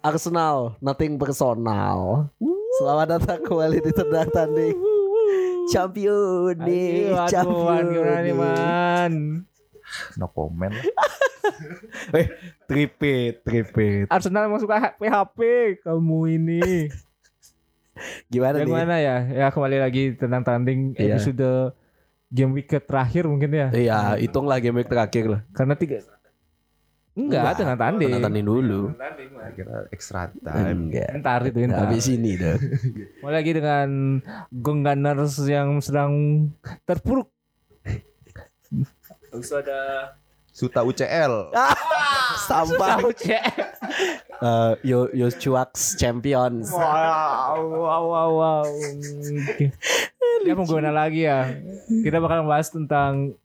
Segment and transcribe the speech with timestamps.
[0.00, 2.28] Arsenal, nothing personal.
[2.76, 4.76] Selamat datang kembali di tendang tanding.
[5.66, 7.84] Champion nih, champion.
[7.90, 8.34] gimana nih nih.
[8.36, 9.12] man?
[10.14, 10.84] No comment lah.
[12.10, 12.26] Eh,
[12.66, 14.10] tripit, tripit.
[14.10, 15.38] Arsenal emang suka PHP
[15.80, 16.90] kamu ini.
[18.26, 18.66] Gimana nih?
[18.66, 19.16] Bagaimana ya?
[19.24, 21.16] Ya kembali lagi tentang tanding Iya.
[21.16, 21.70] episode
[22.28, 23.68] game week terakhir mungkin ya.
[23.70, 25.40] Iya, hitunglah game week terakhir lah.
[25.54, 26.02] Karena tiga
[27.16, 28.12] Enggak, tengah tanding.
[28.12, 28.80] Tengah tanding dulu.
[28.92, 30.92] Saya kira extra time.
[30.92, 31.10] Enggak.
[31.16, 31.88] Entar itu entar.
[31.88, 32.60] Habis ini dah.
[33.24, 33.88] Mulai lagi dengan
[34.52, 36.12] Gong Gunners yang sedang
[36.84, 37.32] terpuruk.
[39.32, 40.12] Terus ada
[40.52, 41.52] Suta UCL.
[42.48, 43.00] Sampah.
[43.00, 43.44] Tahu cek.
[44.36, 46.68] Eh, yo yo Cuaks Champions.
[46.68, 48.66] Wow, wow, wow, wow.
[50.44, 51.48] Dia mau gimana lagi ya?
[51.88, 53.36] Kita bakal bahas tentang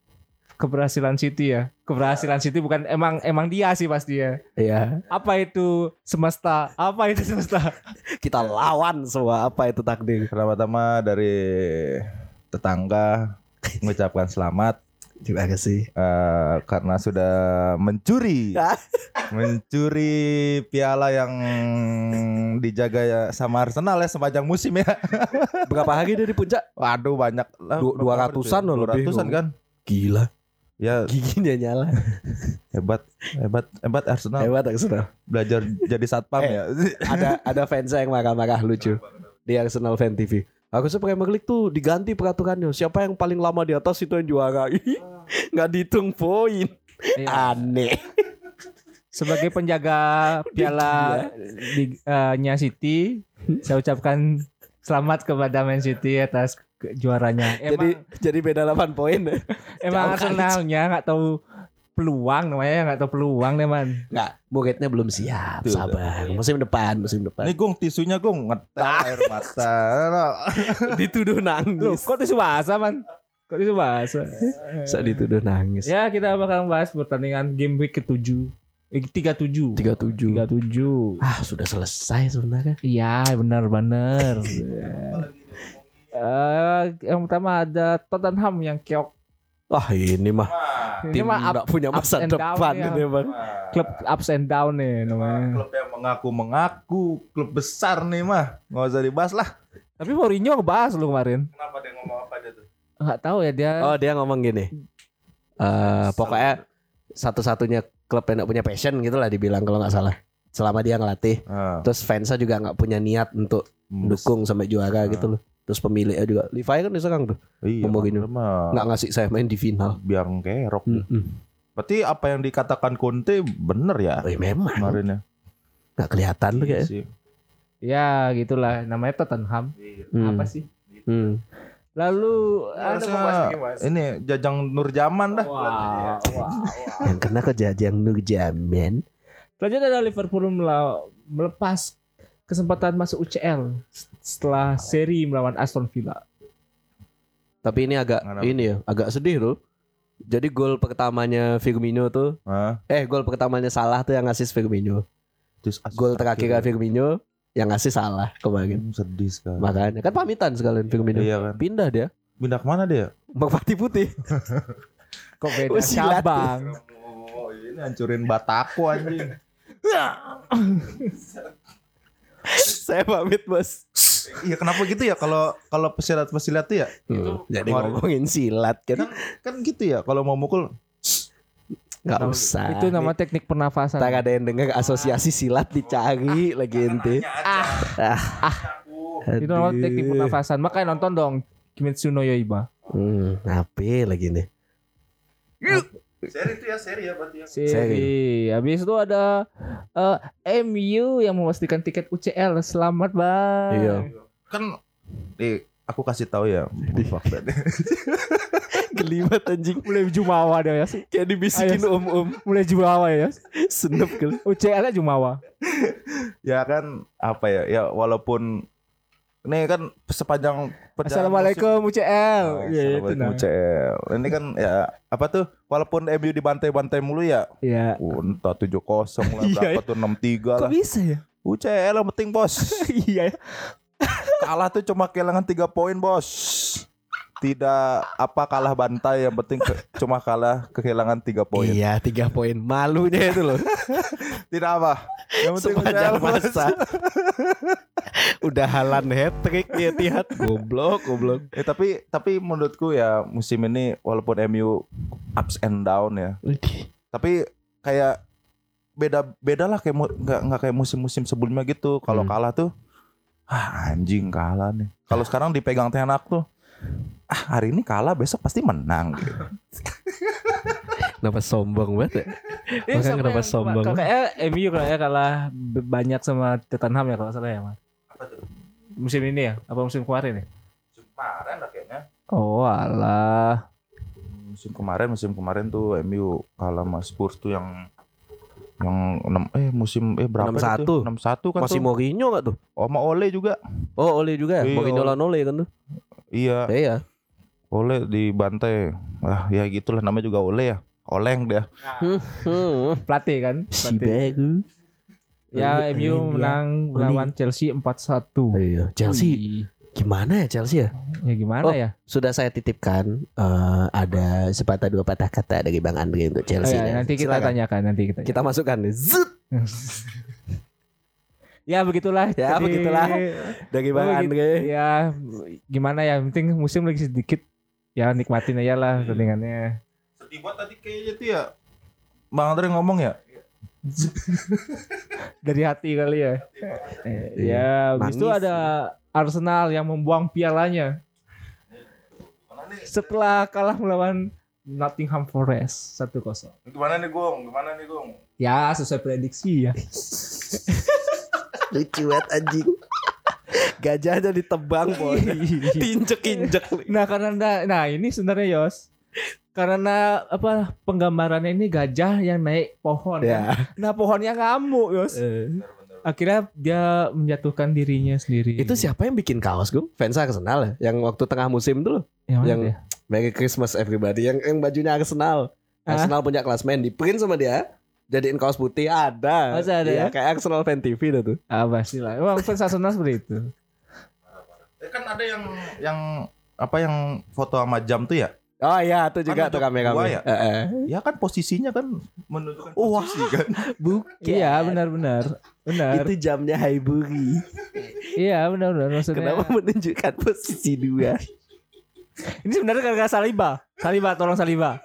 [0.61, 1.73] keberhasilan City ya.
[1.83, 4.37] Keberhasilan City bukan emang emang dia sih pasti ya.
[4.53, 6.69] Iya, Apa itu semesta?
[6.77, 7.73] Apa itu semesta?
[8.23, 10.29] kita lawan semua apa itu takdir.
[10.29, 11.33] Pertama-tama dari
[12.47, 13.39] tetangga
[13.81, 14.77] mengucapkan selamat
[15.21, 15.85] Terima kasih.
[15.87, 17.33] eh, karena sudah
[17.77, 18.57] mencuri
[19.37, 20.17] mencuri
[20.67, 21.29] piala yang
[22.57, 24.97] dijaga ya sama Arsenal ya sepanjang musim ya.
[25.69, 26.73] Berapa hari dia di puncak?
[26.73, 27.77] Waduh banyak lah.
[27.77, 29.45] Du- dua ratusan loh Dua ratusan kan.
[29.85, 30.25] Gila.
[30.81, 31.87] Ya Giginya nyala.
[32.73, 33.05] hebat
[33.37, 35.13] hebat hebat Arsenal Hebat Arsenal.
[35.29, 36.51] belajar jadi satpam Eh.
[36.57, 36.63] ya.
[37.05, 38.97] ada ada fans yang marah-marah lucu
[39.45, 40.41] di Arsenal Fan TV.
[40.71, 42.71] Harusnya Premier League tuh diganti peraturannya.
[42.71, 44.65] Siapa yang paling lama di atas itu yang juara.
[45.53, 46.65] Nggak dihitung poin.
[47.13, 47.53] Iya.
[47.53, 47.99] Aneh.
[49.11, 49.99] Sebagai penjaga
[50.49, 51.27] piala
[51.75, 53.19] di, eh, nya City,
[53.59, 54.39] saya ucapkan
[54.79, 56.55] selamat kepada Man City atas
[56.97, 57.57] juaranya.
[57.59, 59.19] Jadi Emang, jadi beda 8 poin.
[59.85, 60.05] emang.
[60.17, 61.39] Arsenalnya nggak tahu
[61.91, 63.87] peluang namanya nggak tahu peluang deh man.
[64.09, 65.61] Nggak, muridnya belum siap.
[65.67, 66.25] Tuh, Sabar.
[66.31, 67.45] Musim depan, musim depan.
[67.45, 69.77] Ini Gung tisunya Gung ngetel air mata.
[70.99, 72.01] dituduh Loh, nangis.
[72.01, 73.05] kok tisu basah man?
[73.45, 74.25] Kok tisu basah?
[74.87, 75.85] Saya dituduh nangis.
[75.85, 78.49] Ya kita bakal bahas pertandingan game week ke-7
[78.91, 80.35] eh, 37 37.
[80.35, 82.75] 37 Ah, sudah selesai sebenarnya.
[82.83, 84.43] Iya benar benar
[86.21, 89.09] Eh, yang pertama ada Tottenham yang keok
[89.71, 90.51] Wah, ini mah
[91.07, 92.87] ini tim mah up, nggak punya ups masa and down depan ya.
[92.91, 93.27] ini, Bang.
[93.71, 95.47] klub ups and down nih namanya.
[95.55, 99.47] Klub yang mengaku-mengaku klub besar nih mah nggak usah dibahas lah.
[99.95, 101.47] Tapi Mourinho ngebahas lu kemarin.
[101.55, 102.65] Kenapa dia ngomong apa dia tuh?
[102.99, 103.71] Enggak tahu ya dia.
[103.81, 104.65] Oh, dia ngomong gini.
[105.55, 106.67] Eh, pokoknya
[107.15, 107.79] satu-satunya
[108.11, 110.19] klub yang gak punya passion gitu lah dibilang kalau nggak salah.
[110.51, 115.31] Selama dia ngelatih, Ah, terus fansnya juga nggak punya niat untuk dukung sampai juara gitu
[115.31, 115.39] loh.
[115.71, 118.27] Terus pemiliknya juga, Levi kan diserang tuh, Iya, Mourinho.
[118.27, 119.95] nggak ngasih saya main di final.
[119.97, 120.83] biang kerok.
[120.83, 121.23] Mm-mm.
[121.71, 125.17] Berarti apa yang dikatakan Conte bener ya Eh, memang kemarin ya?
[125.93, 126.85] nggak kelihatan tuh Iya kayak.
[126.85, 127.03] sih.
[127.79, 129.71] Ya gitulah namanya Tottenham.
[130.11, 130.27] Hmm.
[130.27, 130.67] Apa sih?
[131.01, 131.39] Hmm.
[131.91, 132.35] Lalu
[132.73, 133.79] ada pembahasan lagi, Mas.
[133.81, 135.45] ini Jajang Nurjaman dah.
[135.45, 136.51] Wah, wah, wah.
[137.01, 138.93] Yang kena kejadian Nurjaman.
[139.55, 140.51] Selanjutnya ada Liverpool
[141.25, 141.95] melepas
[142.51, 143.79] kesempatan masuk UCL
[144.19, 146.27] setelah seri melawan Aston Villa.
[147.63, 149.55] Tapi ini agak ini ya, agak sedih tuh.
[150.21, 152.77] Jadi gol pertamanya Firmino tuh, Hah?
[152.85, 155.07] eh gol pertamanya salah tuh yang ngasih Firmino.
[155.61, 156.61] Terus Gol terakhir.
[156.61, 157.21] Firmino
[157.53, 158.89] yang ngasih salah kemarin.
[158.89, 159.59] Hmm, sedih sekali.
[159.61, 161.21] Makanya kan pamitan sekalian Firmino.
[161.21, 161.53] Iya kan.
[161.57, 162.07] Pindah dia.
[162.37, 163.13] Pindah ke mana dia?
[163.29, 164.09] Merpati putih.
[165.41, 166.59] Kok beda Oh, cabang?
[167.33, 169.37] Oh, ini hancurin Batako anjing.
[172.87, 173.85] Saya pamit bos.
[174.41, 175.15] Iya kenapa gitu ya?
[175.15, 176.87] Kalau kalau pesilat pesilat tuh ya?
[177.07, 179.09] Hmm, Jadi kemarin- ngomongin silat kan?
[179.41, 180.73] Kan gitu ya kalau mau mukul.
[182.01, 182.73] Nggak usah.
[182.73, 184.01] Itu nama teknik pernafasan.
[184.01, 187.21] Tak ada yang dengar asosiasi silat dicari lagi ente.
[189.37, 190.57] Itu nama teknik pernafasan.
[190.57, 191.33] Makanya nonton dong
[191.77, 192.67] Kimetsu no Yaiba.
[192.91, 194.45] Hmm, apa lagi nih?
[196.29, 198.53] Seri itu ya seri ya berarti ya Seri.
[198.53, 199.49] Habis itu ada
[199.97, 200.17] eh,
[200.61, 202.61] MU yang memastikan tiket UCL.
[202.61, 203.71] Selamat bang.
[203.81, 203.95] Iya.
[204.51, 204.63] kan
[205.39, 206.67] eh aku kasih tahu ya
[207.31, 207.43] that.
[209.01, 209.79] Gelibat anjing.
[209.81, 210.87] Mulai Jumawa dia ya.
[211.07, 212.35] Kayak dibisikin om-om.
[212.43, 213.31] Mulai Jumawa ya.
[213.71, 214.35] Senep kali.
[214.43, 215.39] UCL nya Jumawa.
[216.41, 218.65] ya kan apa ya ya walaupun
[219.41, 222.45] ini kan sepanjang Assalamualaikum musim- UCL.
[222.45, 223.29] Oh, Iya itu Assalamualaikum nah.
[223.33, 223.95] UCL.
[224.13, 224.73] Ini kan ya
[225.07, 227.97] apa tuh walaupun MU dibantai-bantai mulu ya Iya.
[227.97, 228.77] uh, entah 7-0
[229.25, 231.17] lah Iya, berapa tuh 6-3 Kok lah bisa ya?
[231.41, 232.53] UCL yang penting bos
[233.07, 233.23] iya.
[233.27, 233.35] ya.
[234.39, 236.27] kalah tuh cuma kehilangan 3 poin bos
[237.41, 237.83] tidak
[238.15, 242.53] apa kalah bantai yang penting ke- cuma kalah kehilangan 3 poin Iya, tiga poin.
[242.53, 243.57] Malunya itu loh.
[244.53, 244.93] tidak apa
[245.41, 246.65] Yang penting Sepanjang masa.
[248.41, 250.25] Udah halan hat trick di Etihad.
[250.31, 251.41] Goblok, goblok.
[251.49, 254.85] Eh tapi tapi menurutku ya musim ini walaupun MU
[255.31, 256.37] ups and down ya,
[257.07, 257.45] tapi
[257.79, 258.21] kayak
[258.91, 261.97] beda beda lah kayak nggak nggak kayak musim-musim sebelumnya gitu.
[261.99, 262.29] Kalau Hmm.
[262.29, 262.69] kalah tuh
[263.45, 264.89] ah anjing kalah nih.
[265.05, 266.43] Kalau sekarang dipegang Tenak tuh
[267.25, 269.31] ah hari ini kalah besok pasti menang gitu.
[271.21, 272.25] Kenapa sombong banget ya?
[272.71, 273.83] Ini Makanya siapa kenapa yang- sombong?
[273.85, 275.31] Kayaknya MU kayaknya kalah
[275.85, 277.77] banyak sama Tottenham ya kalau salah ya mas.
[278.91, 279.53] Musim ini ya?
[279.65, 280.45] Apa musim kemarin ya?
[280.97, 281.99] Kemarin lah kayaknya.
[282.27, 283.69] Oh alah.
[284.49, 287.87] Musim kemarin musim kemarin tuh MU kalah sama Spurs tuh yang
[288.81, 291.05] yang enam eh musim eh berapa 6-1.
[291.05, 291.85] 6-1 kan Masih tuh.
[291.85, 292.55] Mourinho gak tuh?
[292.73, 293.61] Oh, sama Ole juga.
[293.93, 294.65] Oh Ole juga ya?
[294.65, 294.73] Iya.
[294.73, 295.67] Mourinho lawan Ole kan tuh?
[296.31, 296.95] Iya, Ya, iya.
[297.67, 298.95] Ole dibantai.
[299.19, 300.77] Ah, ya gitulah namanya juga Ole ya.
[301.03, 301.67] Oleng dia.
[301.99, 302.19] Hmm.
[303.03, 303.55] Pelatih kan?
[303.67, 303.91] Si.
[305.51, 305.99] Ya MU
[306.31, 308.55] Oli- menang lawan Chelsea 4-1.
[308.55, 308.85] Iya.
[308.93, 310.95] Chelsea gimana ya Chelsea ya?
[311.21, 311.99] Ya gimana Oh, ya?
[312.05, 316.79] Sudah saya titipkan eh, ada sepatah dua patah kata dari Bang Andre untuk Oh, Chelsea.
[316.79, 317.47] ya, nanti kita Silakan.
[317.51, 318.19] tanyakan nanti kita.
[318.23, 318.79] Kita masukkan.
[318.89, 319.27] Zut
[321.63, 322.33] ya begitulah.
[322.33, 323.07] Ya, Jadi- begitulah.
[323.69, 324.21] dari Bang Oh, gitu.
[324.33, 324.49] Andre.
[324.65, 324.87] Ya
[325.65, 326.15] gimana ya?
[326.19, 327.41] Penting musim lagi sedikit.
[327.91, 329.83] Ya nikmatin aja lah pertandingannya.
[330.17, 331.41] Sedih banget tadi kayaknya tuh ya.
[332.27, 333.13] Bang Andre ngomong ya.
[335.45, 336.33] Dari hati kali ya.
[337.01, 338.55] Eh, ya, habis itu ada
[339.09, 341.01] Arsenal yang membuang pialanya.
[342.85, 344.29] Setelah kalah melawan
[344.61, 346.53] Nottingham Forest 1-0.
[346.69, 347.49] Gimana nih Gong?
[347.49, 348.15] Gimana nih Gong?
[348.37, 349.73] Ya, sesuai prediksi ya.
[351.71, 352.67] Lucu banget anjing.
[353.81, 355.17] Gajahnya ditebang boy.
[355.75, 356.87] Diinjek-injek.
[356.87, 358.93] Nah, karena nah ini sebenarnya Yos.
[359.51, 363.19] Karena apa penggambarannya ini gajah yang naik pohon.
[363.19, 363.27] kan.
[363.27, 363.41] Ya.
[363.75, 365.19] Nah, pohonnya ngamuk, Yos.
[366.01, 368.57] Akhirnya dia menjatuhkan dirinya sendiri.
[368.57, 369.85] Itu siapa yang bikin kaos gue?
[369.99, 370.91] Fans Arsenal ya?
[370.91, 372.03] Yang waktu tengah musim tuh loh.
[372.25, 372.61] yang, yang-?
[373.11, 374.25] Merry Christmas everybody.
[374.25, 375.51] Yang yang bajunya Arsenal.
[375.83, 375.99] Hah?
[375.99, 377.75] Arsenal punya klasmen di print sama dia.
[378.11, 379.55] Jadiin kaos putih ada.
[379.55, 380.05] Masa ada Iya, ya?
[380.11, 381.37] kayak Arsenal fan TV dah tuh.
[381.47, 382.19] Ah, pastilah.
[382.19, 383.37] Emang fans Arsenal seperti itu.
[384.77, 385.41] Eh, kan ada yang
[385.79, 385.97] yang
[386.53, 386.93] apa yang
[387.31, 388.29] foto sama jam tuh ya?
[388.61, 390.21] Oh iya, itu juga Kan tuh kamera dua ya?
[390.21, 391.87] Eh, Ya kan posisinya kan
[392.29, 393.01] menunjukkan Wah.
[393.01, 393.47] posisi kan.
[393.81, 394.21] Bukan.
[394.21, 395.23] Iya, benar-benar.
[395.65, 396.05] Benar.
[396.05, 397.41] Itu jamnya Haiburi.
[398.13, 399.17] Iya, benar-benar maksudnya.
[399.33, 401.17] Kenapa menunjukkan posisi dua?
[402.45, 403.65] Ini sebenarnya gara-gara Saliba.
[403.81, 404.77] Saliba, tolong Saliba.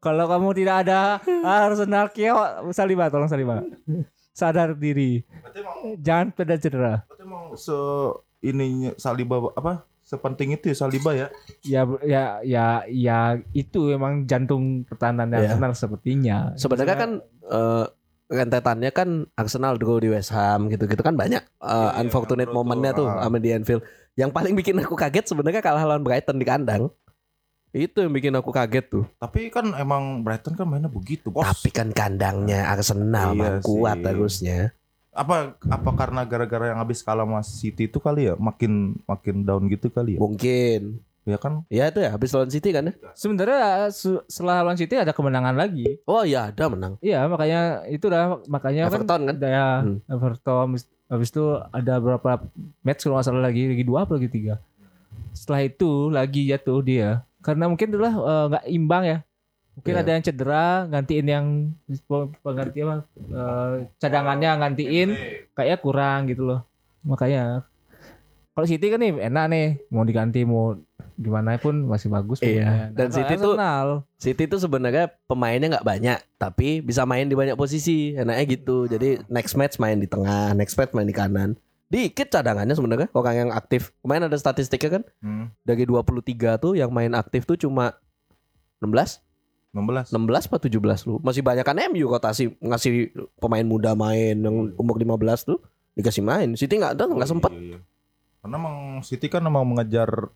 [0.00, 1.20] Kalau kamu tidak ada
[1.68, 2.34] Arsenal Kio,
[2.72, 3.60] Saliba, tolong Saliba.
[4.32, 5.20] Sadar diri.
[6.00, 7.04] Jangan pada cedera.
[7.04, 7.76] berarti emang se
[8.40, 9.84] ininya Saliba apa?
[10.00, 11.28] Sepenting itu ya Saliba ya.
[11.62, 13.18] Ya, ya, ya, ya
[13.52, 15.52] itu emang jantung pertahanan Iya.
[15.52, 16.56] Arsenal sepertinya.
[16.56, 17.10] Sebenarnya kan
[17.46, 17.84] eh,
[18.32, 23.04] rentetannya kan Arsenal draw di West Ham gitu-gitu kan banyak eh, Iya, unfortunate momennya tuh,
[23.04, 23.28] tuh ah.
[23.28, 23.84] sama di Anfield.
[24.16, 26.88] Yang paling bikin aku kaget sebenarnya kalah lawan Brighton di kandang.
[27.70, 29.04] Itu yang bikin aku kaget tuh.
[29.14, 31.44] Tapi kan emang Brighton kan mainnya begitu, Bos.
[31.44, 34.06] Tapi kan kandangnya Arsenal Iya mah kuat sih.
[34.06, 34.58] harusnya.
[35.10, 39.66] apa apa karena gara-gara yang habis kalah sama City itu kali ya makin makin down
[39.66, 41.02] gitu kali ya Mungkin.
[41.26, 42.94] ya kan Ya itu ya habis lawan City kan ya.
[43.12, 45.98] Sebenarnya setelah lawan City ada kemenangan lagi.
[46.06, 46.94] Oh iya ada menang.
[46.98, 49.34] Iya, makanya itu dah makanya Everton kan.
[49.34, 49.98] kan ya Hmm.
[50.06, 52.30] Everton habis, habis itu ada berapa
[52.80, 54.62] match kalau nggak salah lagi lagi dua apa lagi tiga.
[55.30, 59.18] Setelah itu lagi jatuh dia karena mungkin itulah eh, nggak imbang ya.
[59.70, 60.02] Mungkin Iya.
[60.02, 61.46] ada yang cedera, gantiin yang
[62.38, 65.08] pengganti apa eh, cadangannya gantiin
[65.52, 66.60] kayaknya kurang gitu loh.
[67.00, 67.64] Makanya
[68.50, 70.76] kalau City kan nih enak nih mau diganti mau
[71.16, 72.40] gimana pun masih bagus.
[72.40, 72.86] Iya, pemainnya.
[72.90, 77.32] dan Nah, City tuh- Arsenal, City itu sebenarnya pemainnya nggak banyak, tapi bisa main di
[77.32, 78.12] banyak posisi.
[78.12, 78.84] Enaknya gitu.
[78.84, 81.56] Jadi next match main di tengah, next match main di kanan.
[81.90, 83.90] Dikit cadangannya sebenarnya orang yang aktif.
[84.00, 86.22] Kemarin ada statistiknya kan hmm, dari 23
[86.56, 87.98] tuh yang main aktif tuh cuma
[88.78, 89.18] 16,
[89.74, 90.14] 16 16
[90.46, 90.70] apa 17
[91.04, 91.18] lu.
[91.18, 95.58] Masih banyak kan MU rotasi ngasih pemain muda main yang umur 15 tuh
[95.92, 96.54] dikasih main.
[96.54, 97.50] City nggak ada, nggak Oh, sempet.
[97.52, 97.78] iya, iya.
[98.40, 100.30] karena emang City kan emang mengejar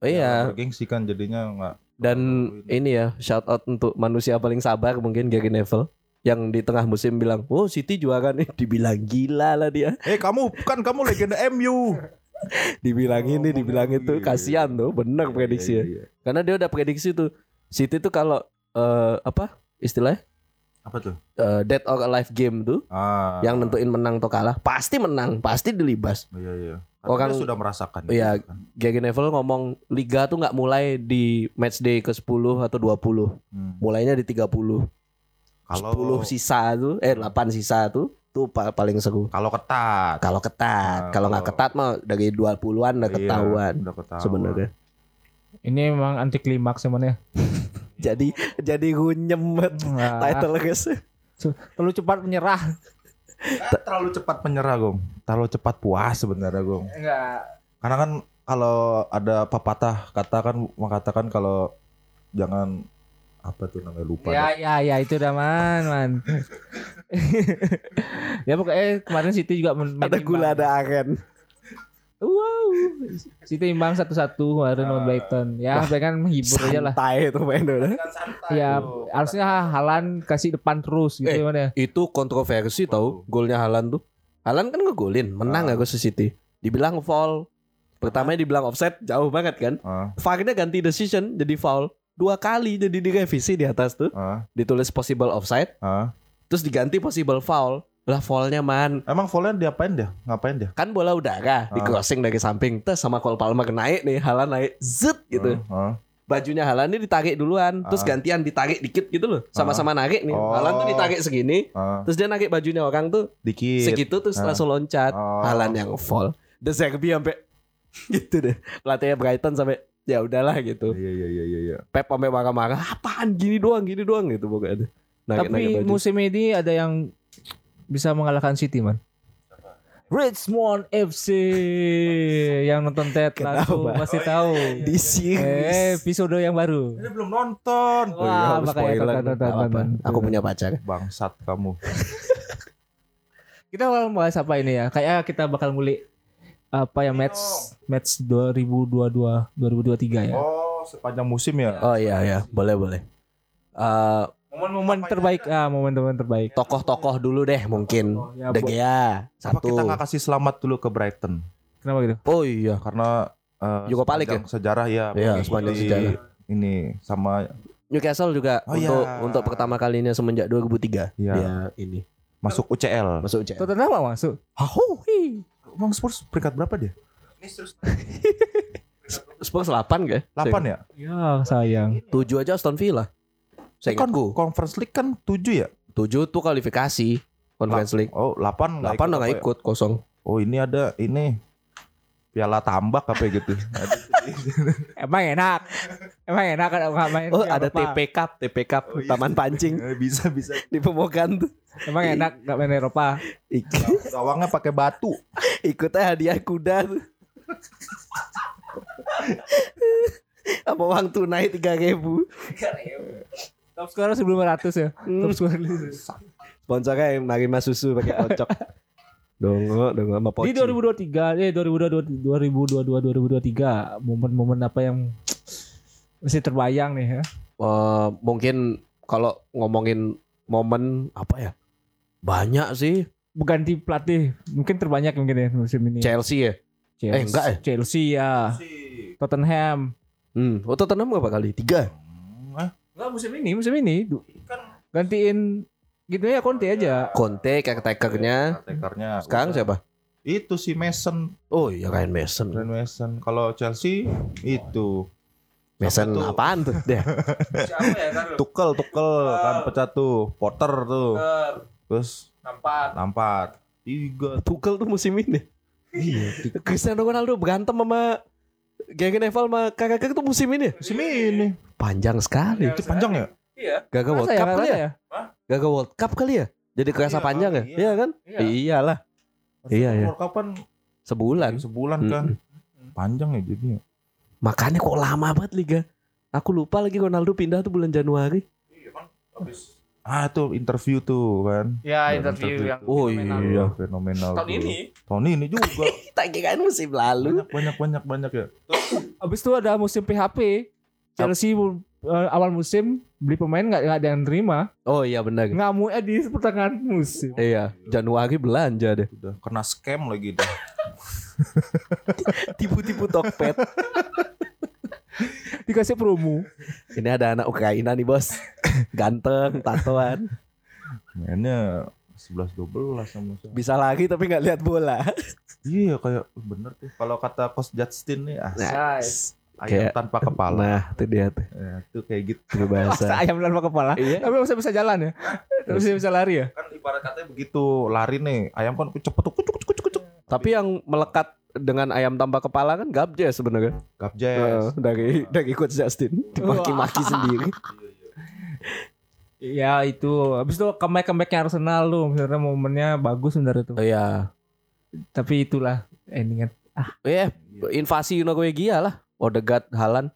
[0.00, 0.50] Oh, iya.
[0.52, 2.18] gengsi kan jadinya nggak Dan
[2.66, 5.86] ini ya shout out untuk manusia paling sabar mungkin Gary Neville
[6.24, 9.94] yang di tengah musim bilang, "Oh, City juara nih." Dibilang gila lah dia.
[10.08, 11.94] eh kamu kan kamu legenda MU
[12.80, 14.12] Dibilang ini, Ngomongnya dibilang itu.
[14.12, 14.12] begitu.
[14.20, 15.76] Kasihan tuh, bener prediksi ya.
[15.76, 16.04] Iya, iya, iya.
[16.20, 17.32] Karena dia udah prediksi tuh
[17.68, 20.20] City tuh kalau eh, apa istilahnya
[20.80, 25.00] apa tuh eh, dead or alive game tuh ah yang nentuin menang atau kalah pasti
[25.00, 26.28] menang, pasti dilibas.
[26.32, 28.36] iya iya Orang- sudah merasakan Iya.
[28.36, 28.56] itu kan.
[28.74, 32.24] Gary Neville ngomong liga tuh nggak mulai di match day ke 10
[32.60, 33.40] atau 20.
[33.48, 33.76] Hmm.
[33.76, 34.88] Mulainya di 30.
[35.64, 39.30] Kalau 10 sisa tuh, eh 8 sisa tuh Tuh pa- paling seru.
[39.30, 40.18] Kalau ketat.
[40.18, 42.58] Kalau ketat, Nah, kalau nggak ketat mah dari 20-an
[42.98, 44.20] udah Iya, ketahuan udah ketahuan.
[44.20, 44.68] sebenarnya.
[45.62, 47.14] Ini emang anti klimaks semuanya.
[47.96, 49.38] Jadi jadi gunyem
[49.86, 50.82] Nah, title guys.
[51.70, 52.60] terlalu cepat menyerah.
[53.38, 54.96] Eh, terlalu cepat menyerah, Gom.
[55.22, 56.90] Terlalu cepat puas sebenarnya, Gom.
[56.90, 57.38] Enggak.
[57.78, 58.10] Karena kan
[58.42, 58.78] kalau
[59.08, 61.70] ada pepatah kata kan mengatakan kalau
[62.30, 62.82] jangan
[63.44, 64.32] apa tuh namanya lupa.
[64.32, 64.64] Ya, deh.
[64.64, 66.10] ya, ya itu udah man, man.
[68.48, 71.20] ya pokoknya kemarin City juga Ada gula ada aren.
[72.24, 72.72] Wow.
[73.44, 75.48] City imbang satu-satu kemarin lawan Brighton.
[75.60, 76.94] Ya, pengen menghibur aja lah.
[76.96, 77.92] Santai itu main udah.
[78.48, 78.80] Ya,
[79.12, 81.44] harusnya Halan kasih depan terus gitu Eh.
[81.44, 81.68] gimana ya.
[81.76, 84.00] Itu kontroversi tau golnya Halan tuh.
[84.40, 85.76] Halan kan ngegolin, menang Ah.
[85.76, 86.32] Agustus City.
[86.58, 87.44] Dibilang foul.
[88.00, 89.74] Pertamanya dibilang offset, jauh banget kan.
[89.80, 91.92] Ah, VAR-nya ganti decision jadi foul.
[92.14, 94.10] Dua kali jadi direvisi di atas tuh.
[94.12, 96.14] ah, Ditulis possible offside, ah.
[96.46, 97.82] terus diganti possible foul.
[98.04, 99.00] Lah foulnya man.
[99.04, 100.12] Emang volnya diapain dia?
[100.22, 100.70] Ngapain dia?
[100.72, 101.84] Kan bola udara di Ah.
[101.84, 102.78] crossing dari samping.
[102.78, 105.56] Terus sama Cole Palmer naik nih, Halan naik zet gitu.
[105.66, 105.92] Ah, ah.
[106.24, 108.12] Bajunya Halan ini ditarik duluan, terus Ah.
[108.12, 109.40] gantian ditarik dikit gitu loh.
[109.50, 110.32] Sama-sama narik nih.
[110.32, 110.52] Oh.
[110.52, 112.04] Halan tuh ditarik segini, ah.
[112.04, 113.88] terus dia narik bajunya orang tuh Dikit.
[113.88, 114.46] segitu terus Ah.
[114.46, 115.10] langsung loncat.
[115.10, 115.40] Oh.
[115.40, 116.36] Halan yang fall.
[116.60, 117.40] The Zerbi sampai
[118.14, 118.56] gitu deh.
[118.80, 120.92] Pelatihnya Brighton sampai ya udahlah gitu.
[120.92, 121.58] Iya iya iya iya.
[121.60, 121.76] iya.
[121.86, 124.88] Pep sampai marah-marah, apaan gini doang, gini doang gitu pokoknya.
[125.24, 125.88] Narik, Tapi baju.
[125.88, 127.08] musim ini ada yang
[127.86, 129.00] bisa mengalahkan City, man.
[130.04, 131.32] Richmond FC
[132.68, 134.52] yang nonton Ted langsung pasti tahu.
[134.86, 135.98] di Eh, series.
[135.98, 137.00] episode yang baru.
[137.00, 138.04] Ini belum nonton.
[138.12, 139.14] Oh iya, Wah, makanya spoiler.
[139.16, 139.86] tonton, tonton, tonton.
[140.04, 140.76] Aku punya pacar.
[140.78, 141.72] Bangsat kamu.
[143.72, 144.86] Kita bakal bahas apa ini ya?
[144.86, 146.06] Kayak kita bakal ngulik
[146.74, 147.38] apa ya match
[147.86, 150.34] match 2022 2023 ya.
[150.34, 151.78] Oh, sepanjang musim ya.
[151.78, 153.00] Oh iya ya, boleh boleh.
[153.72, 156.54] Eh, Momen-momen terbaik ah, momen-momen terbaik.
[156.54, 158.14] tokoh-tokoh dulu deh mungkin.
[158.14, 159.66] Oh, ya, De Gea Apa satu.
[159.66, 161.42] kita nggak kasih selamat dulu ke Brighton?
[161.78, 162.14] Kenapa gitu?
[162.24, 162.78] Oh iya.
[162.78, 165.06] Karena eh, Europa League sepanjang sejarah ya.
[165.14, 166.12] Iya, sepanjang sejarah.
[166.44, 167.50] Ini sama
[167.86, 169.22] Newcastle juga Oh, untuk iya.
[169.22, 171.34] untuk pertama kalinya semenjak 2003 Iya.
[171.34, 172.02] dia ini
[172.38, 173.22] masuk UCL.
[173.22, 173.58] masuk UCL.
[173.58, 174.34] Tottenham masuk.
[174.52, 175.42] Hahui.
[175.74, 176.92] Emang Spurs peringkat berapa dia?
[179.42, 180.22] Spurs 8 gak?
[180.32, 180.76] 8 ya?
[180.96, 182.00] Ya sayang.
[182.08, 183.10] 7 aja Aston Villa.
[183.76, 184.32] Saya Kan ingatku.
[184.32, 185.68] Conference League kan 7 ya?
[185.92, 187.20] 7 tuh kualifikasi
[187.60, 188.12] Conference League.
[188.14, 189.36] Oh, 8 8 udah gak ya?
[189.38, 190.00] ikut kosong.
[190.24, 191.36] Oh, ini ada ini
[192.32, 193.52] piala tambak apa gitu.
[195.04, 195.60] Emang enak.
[196.24, 197.28] Emang enak kan nggak main.
[197.30, 197.80] Oh, ada Eropa.
[197.92, 199.08] TP Cup, TP Cup, Oh, iya.
[199.12, 200.56] Taman Pancing Eh, bisa bisa.
[200.72, 201.52] di Pemogan tuh.
[201.84, 203.20] Emang enak nggak main Eropa.
[204.08, 205.12] Gawangnya pakai batu.
[205.64, 207.02] Ikutnya hadiah kuda tuh.
[210.68, 211.96] Apa uang tunai 3000
[213.74, 214.88] Top scorer 1500 ya.
[215.02, 215.22] Hmm.
[215.24, 215.60] Top scorer.
[216.64, 218.48] Sponsornya yang nerima susu pakai kocok.
[219.34, 220.54] Dongo, dongo sama poci.
[220.54, 225.10] Di 2023, eh 2022 2022 2023 momen-momen apa yang
[226.24, 227.22] masih terbayang nih ya?
[227.54, 231.52] Eh, mungkin kalau ngomongin momen apa ya?
[232.18, 233.04] Banyak sih.
[233.34, 236.00] Ganti pelatih mungkin terbanyak mungkin ya musim ini.
[236.00, 236.52] Chelsea ya.
[236.96, 237.56] Chelsea, eh, enggak ya?
[237.60, 238.30] Chelsea ya.
[239.18, 239.92] Tottenham.
[240.32, 241.52] Hmm, oh Tottenham berapa kali?
[241.52, 241.92] Tiga.
[242.56, 244.06] Eh, Enggak musim ini, musim ini.
[244.06, 244.24] Du-
[244.88, 245.66] Gantiin
[246.06, 247.10] gitu ya Conte aja.
[247.10, 248.62] Conte caretakernya.
[248.62, 249.10] Caretakernya.
[249.20, 249.56] Sekarang Udah.
[249.56, 249.74] siapa?
[250.24, 252.48] Itu si Mason, Oh iya Ryan Mason.
[252.48, 253.10] Ryan Mason.
[253.20, 254.08] Kalau Chelsea
[254.40, 255.10] itu
[255.84, 256.22] Mason tuh?
[256.24, 256.74] apaan tuh?
[256.84, 257.02] Dia.
[257.68, 258.26] Siapa ya kan?
[258.40, 260.32] Tukel, Tukel kan pecah tuh.
[260.36, 261.10] Potter tuh.
[261.86, 262.86] Terus Nampak.
[262.96, 263.50] Lampard.
[263.84, 264.40] Tiga.
[264.40, 265.40] Tuchel tuh musim ini.
[265.92, 266.28] Iya.
[266.66, 268.20] Cristiano Ronaldo berantem sama
[268.90, 270.72] Gary Neville sama kakak tuh musim ini.
[270.76, 271.46] Musim ini.
[271.76, 272.68] Panjang sekali.
[272.68, 273.26] Itu panjang ya?
[273.54, 273.76] Iya.
[273.88, 274.76] Gagal World ya, Cup kali ya?
[274.76, 274.90] ya?
[275.46, 276.46] Gagal World Cup kali ya?
[276.74, 277.64] Jadi kerasa Iya, panjang ya?
[277.64, 277.76] iya.
[277.78, 278.10] Iya kan?
[278.26, 278.38] Iya.
[278.42, 278.98] Iyalah.
[279.70, 280.06] Iya, iya.
[280.10, 280.46] World Cup kan
[281.04, 281.52] Sebulan.
[281.60, 282.24] sebulan kan.
[282.92, 283.80] Panjang ya jadinya.
[284.44, 285.80] Makanya kok lama banget liga.
[286.28, 288.44] Aku lupa lagi Ronaldo pindah tuh bulan Januari.
[290.04, 291.80] Ah itu interview tuh kan.
[291.80, 292.68] Ya, interview interview.
[292.68, 293.40] yang Oh fenomenal.
[293.40, 293.64] iya.
[293.72, 294.32] Fenomenal.
[294.36, 294.56] Tahun tuh.
[294.60, 294.76] ini.
[295.08, 295.84] Tahun ini juga.
[296.16, 297.40] Tak kirain musim lalu.
[297.40, 298.46] banyak banyak banyak banyak ya.
[299.16, 300.68] Habis itu ada musim PHP.
[301.16, 304.68] Chelsea eh, awal musim beli pemain nggak ada yang terima.
[304.84, 305.48] Oh iya benar.
[305.48, 307.32] Ngamuknya di pertengahan musim.
[307.40, 309.08] Iya, Januari belanja deh.
[309.08, 310.50] Udah kena scam lagi dah.
[312.60, 313.56] Tipu-tipu Tokped.
[315.74, 316.46] Dikasih promo.
[316.94, 318.30] Ini ada anak Ukraina nih, Bos.
[318.94, 320.30] Ganteng, tatoan.
[321.18, 323.50] Mainnya 11 12 sama siapa.
[323.50, 325.02] Bisa lagi tapi nggak lihat bola.
[325.64, 326.92] Iya kayak bener tuh.
[326.92, 329.32] Kalau kata Coach Justin nih ah, Nice.
[329.56, 330.60] ayam kayak- tanpa kepala.
[330.60, 331.40] Nah, itu dia tuh.
[331.40, 332.42] Ya, itu kayak gitu.
[332.52, 333.08] Itu bahasa.
[333.08, 333.92] Masa ayam tanpa kepala.
[333.96, 334.20] Iya.
[334.20, 335.10] Tapi masa bisa jalan ya?
[335.64, 336.46] Terus dia bisa lari ya?
[336.52, 340.02] Kan ibarat katanya begitu lari nih, ayam kan cepet tuh kucuk kucuk kucuk.
[340.28, 343.78] Tapi yang melekat dengan ayam tanpa kepala kan Gabje sebenarnya.
[343.96, 344.38] Gapjes.
[344.38, 347.48] Heeh, dari dari coach Justin dimaki-maki sendiri.
[349.38, 350.10] Ya itu.
[350.34, 353.76] Habis itu comeback comebacknya Arsenal lu, sebenarnya momennya bagus sebenarnya tuh.
[353.76, 354.32] Oh, Iya.
[355.10, 356.54] Tapi itulah endingnya.
[357.06, 357.30] Eh,
[357.70, 358.94] invasi Norwegia lah.
[359.18, 360.10] Odegaard, Halan.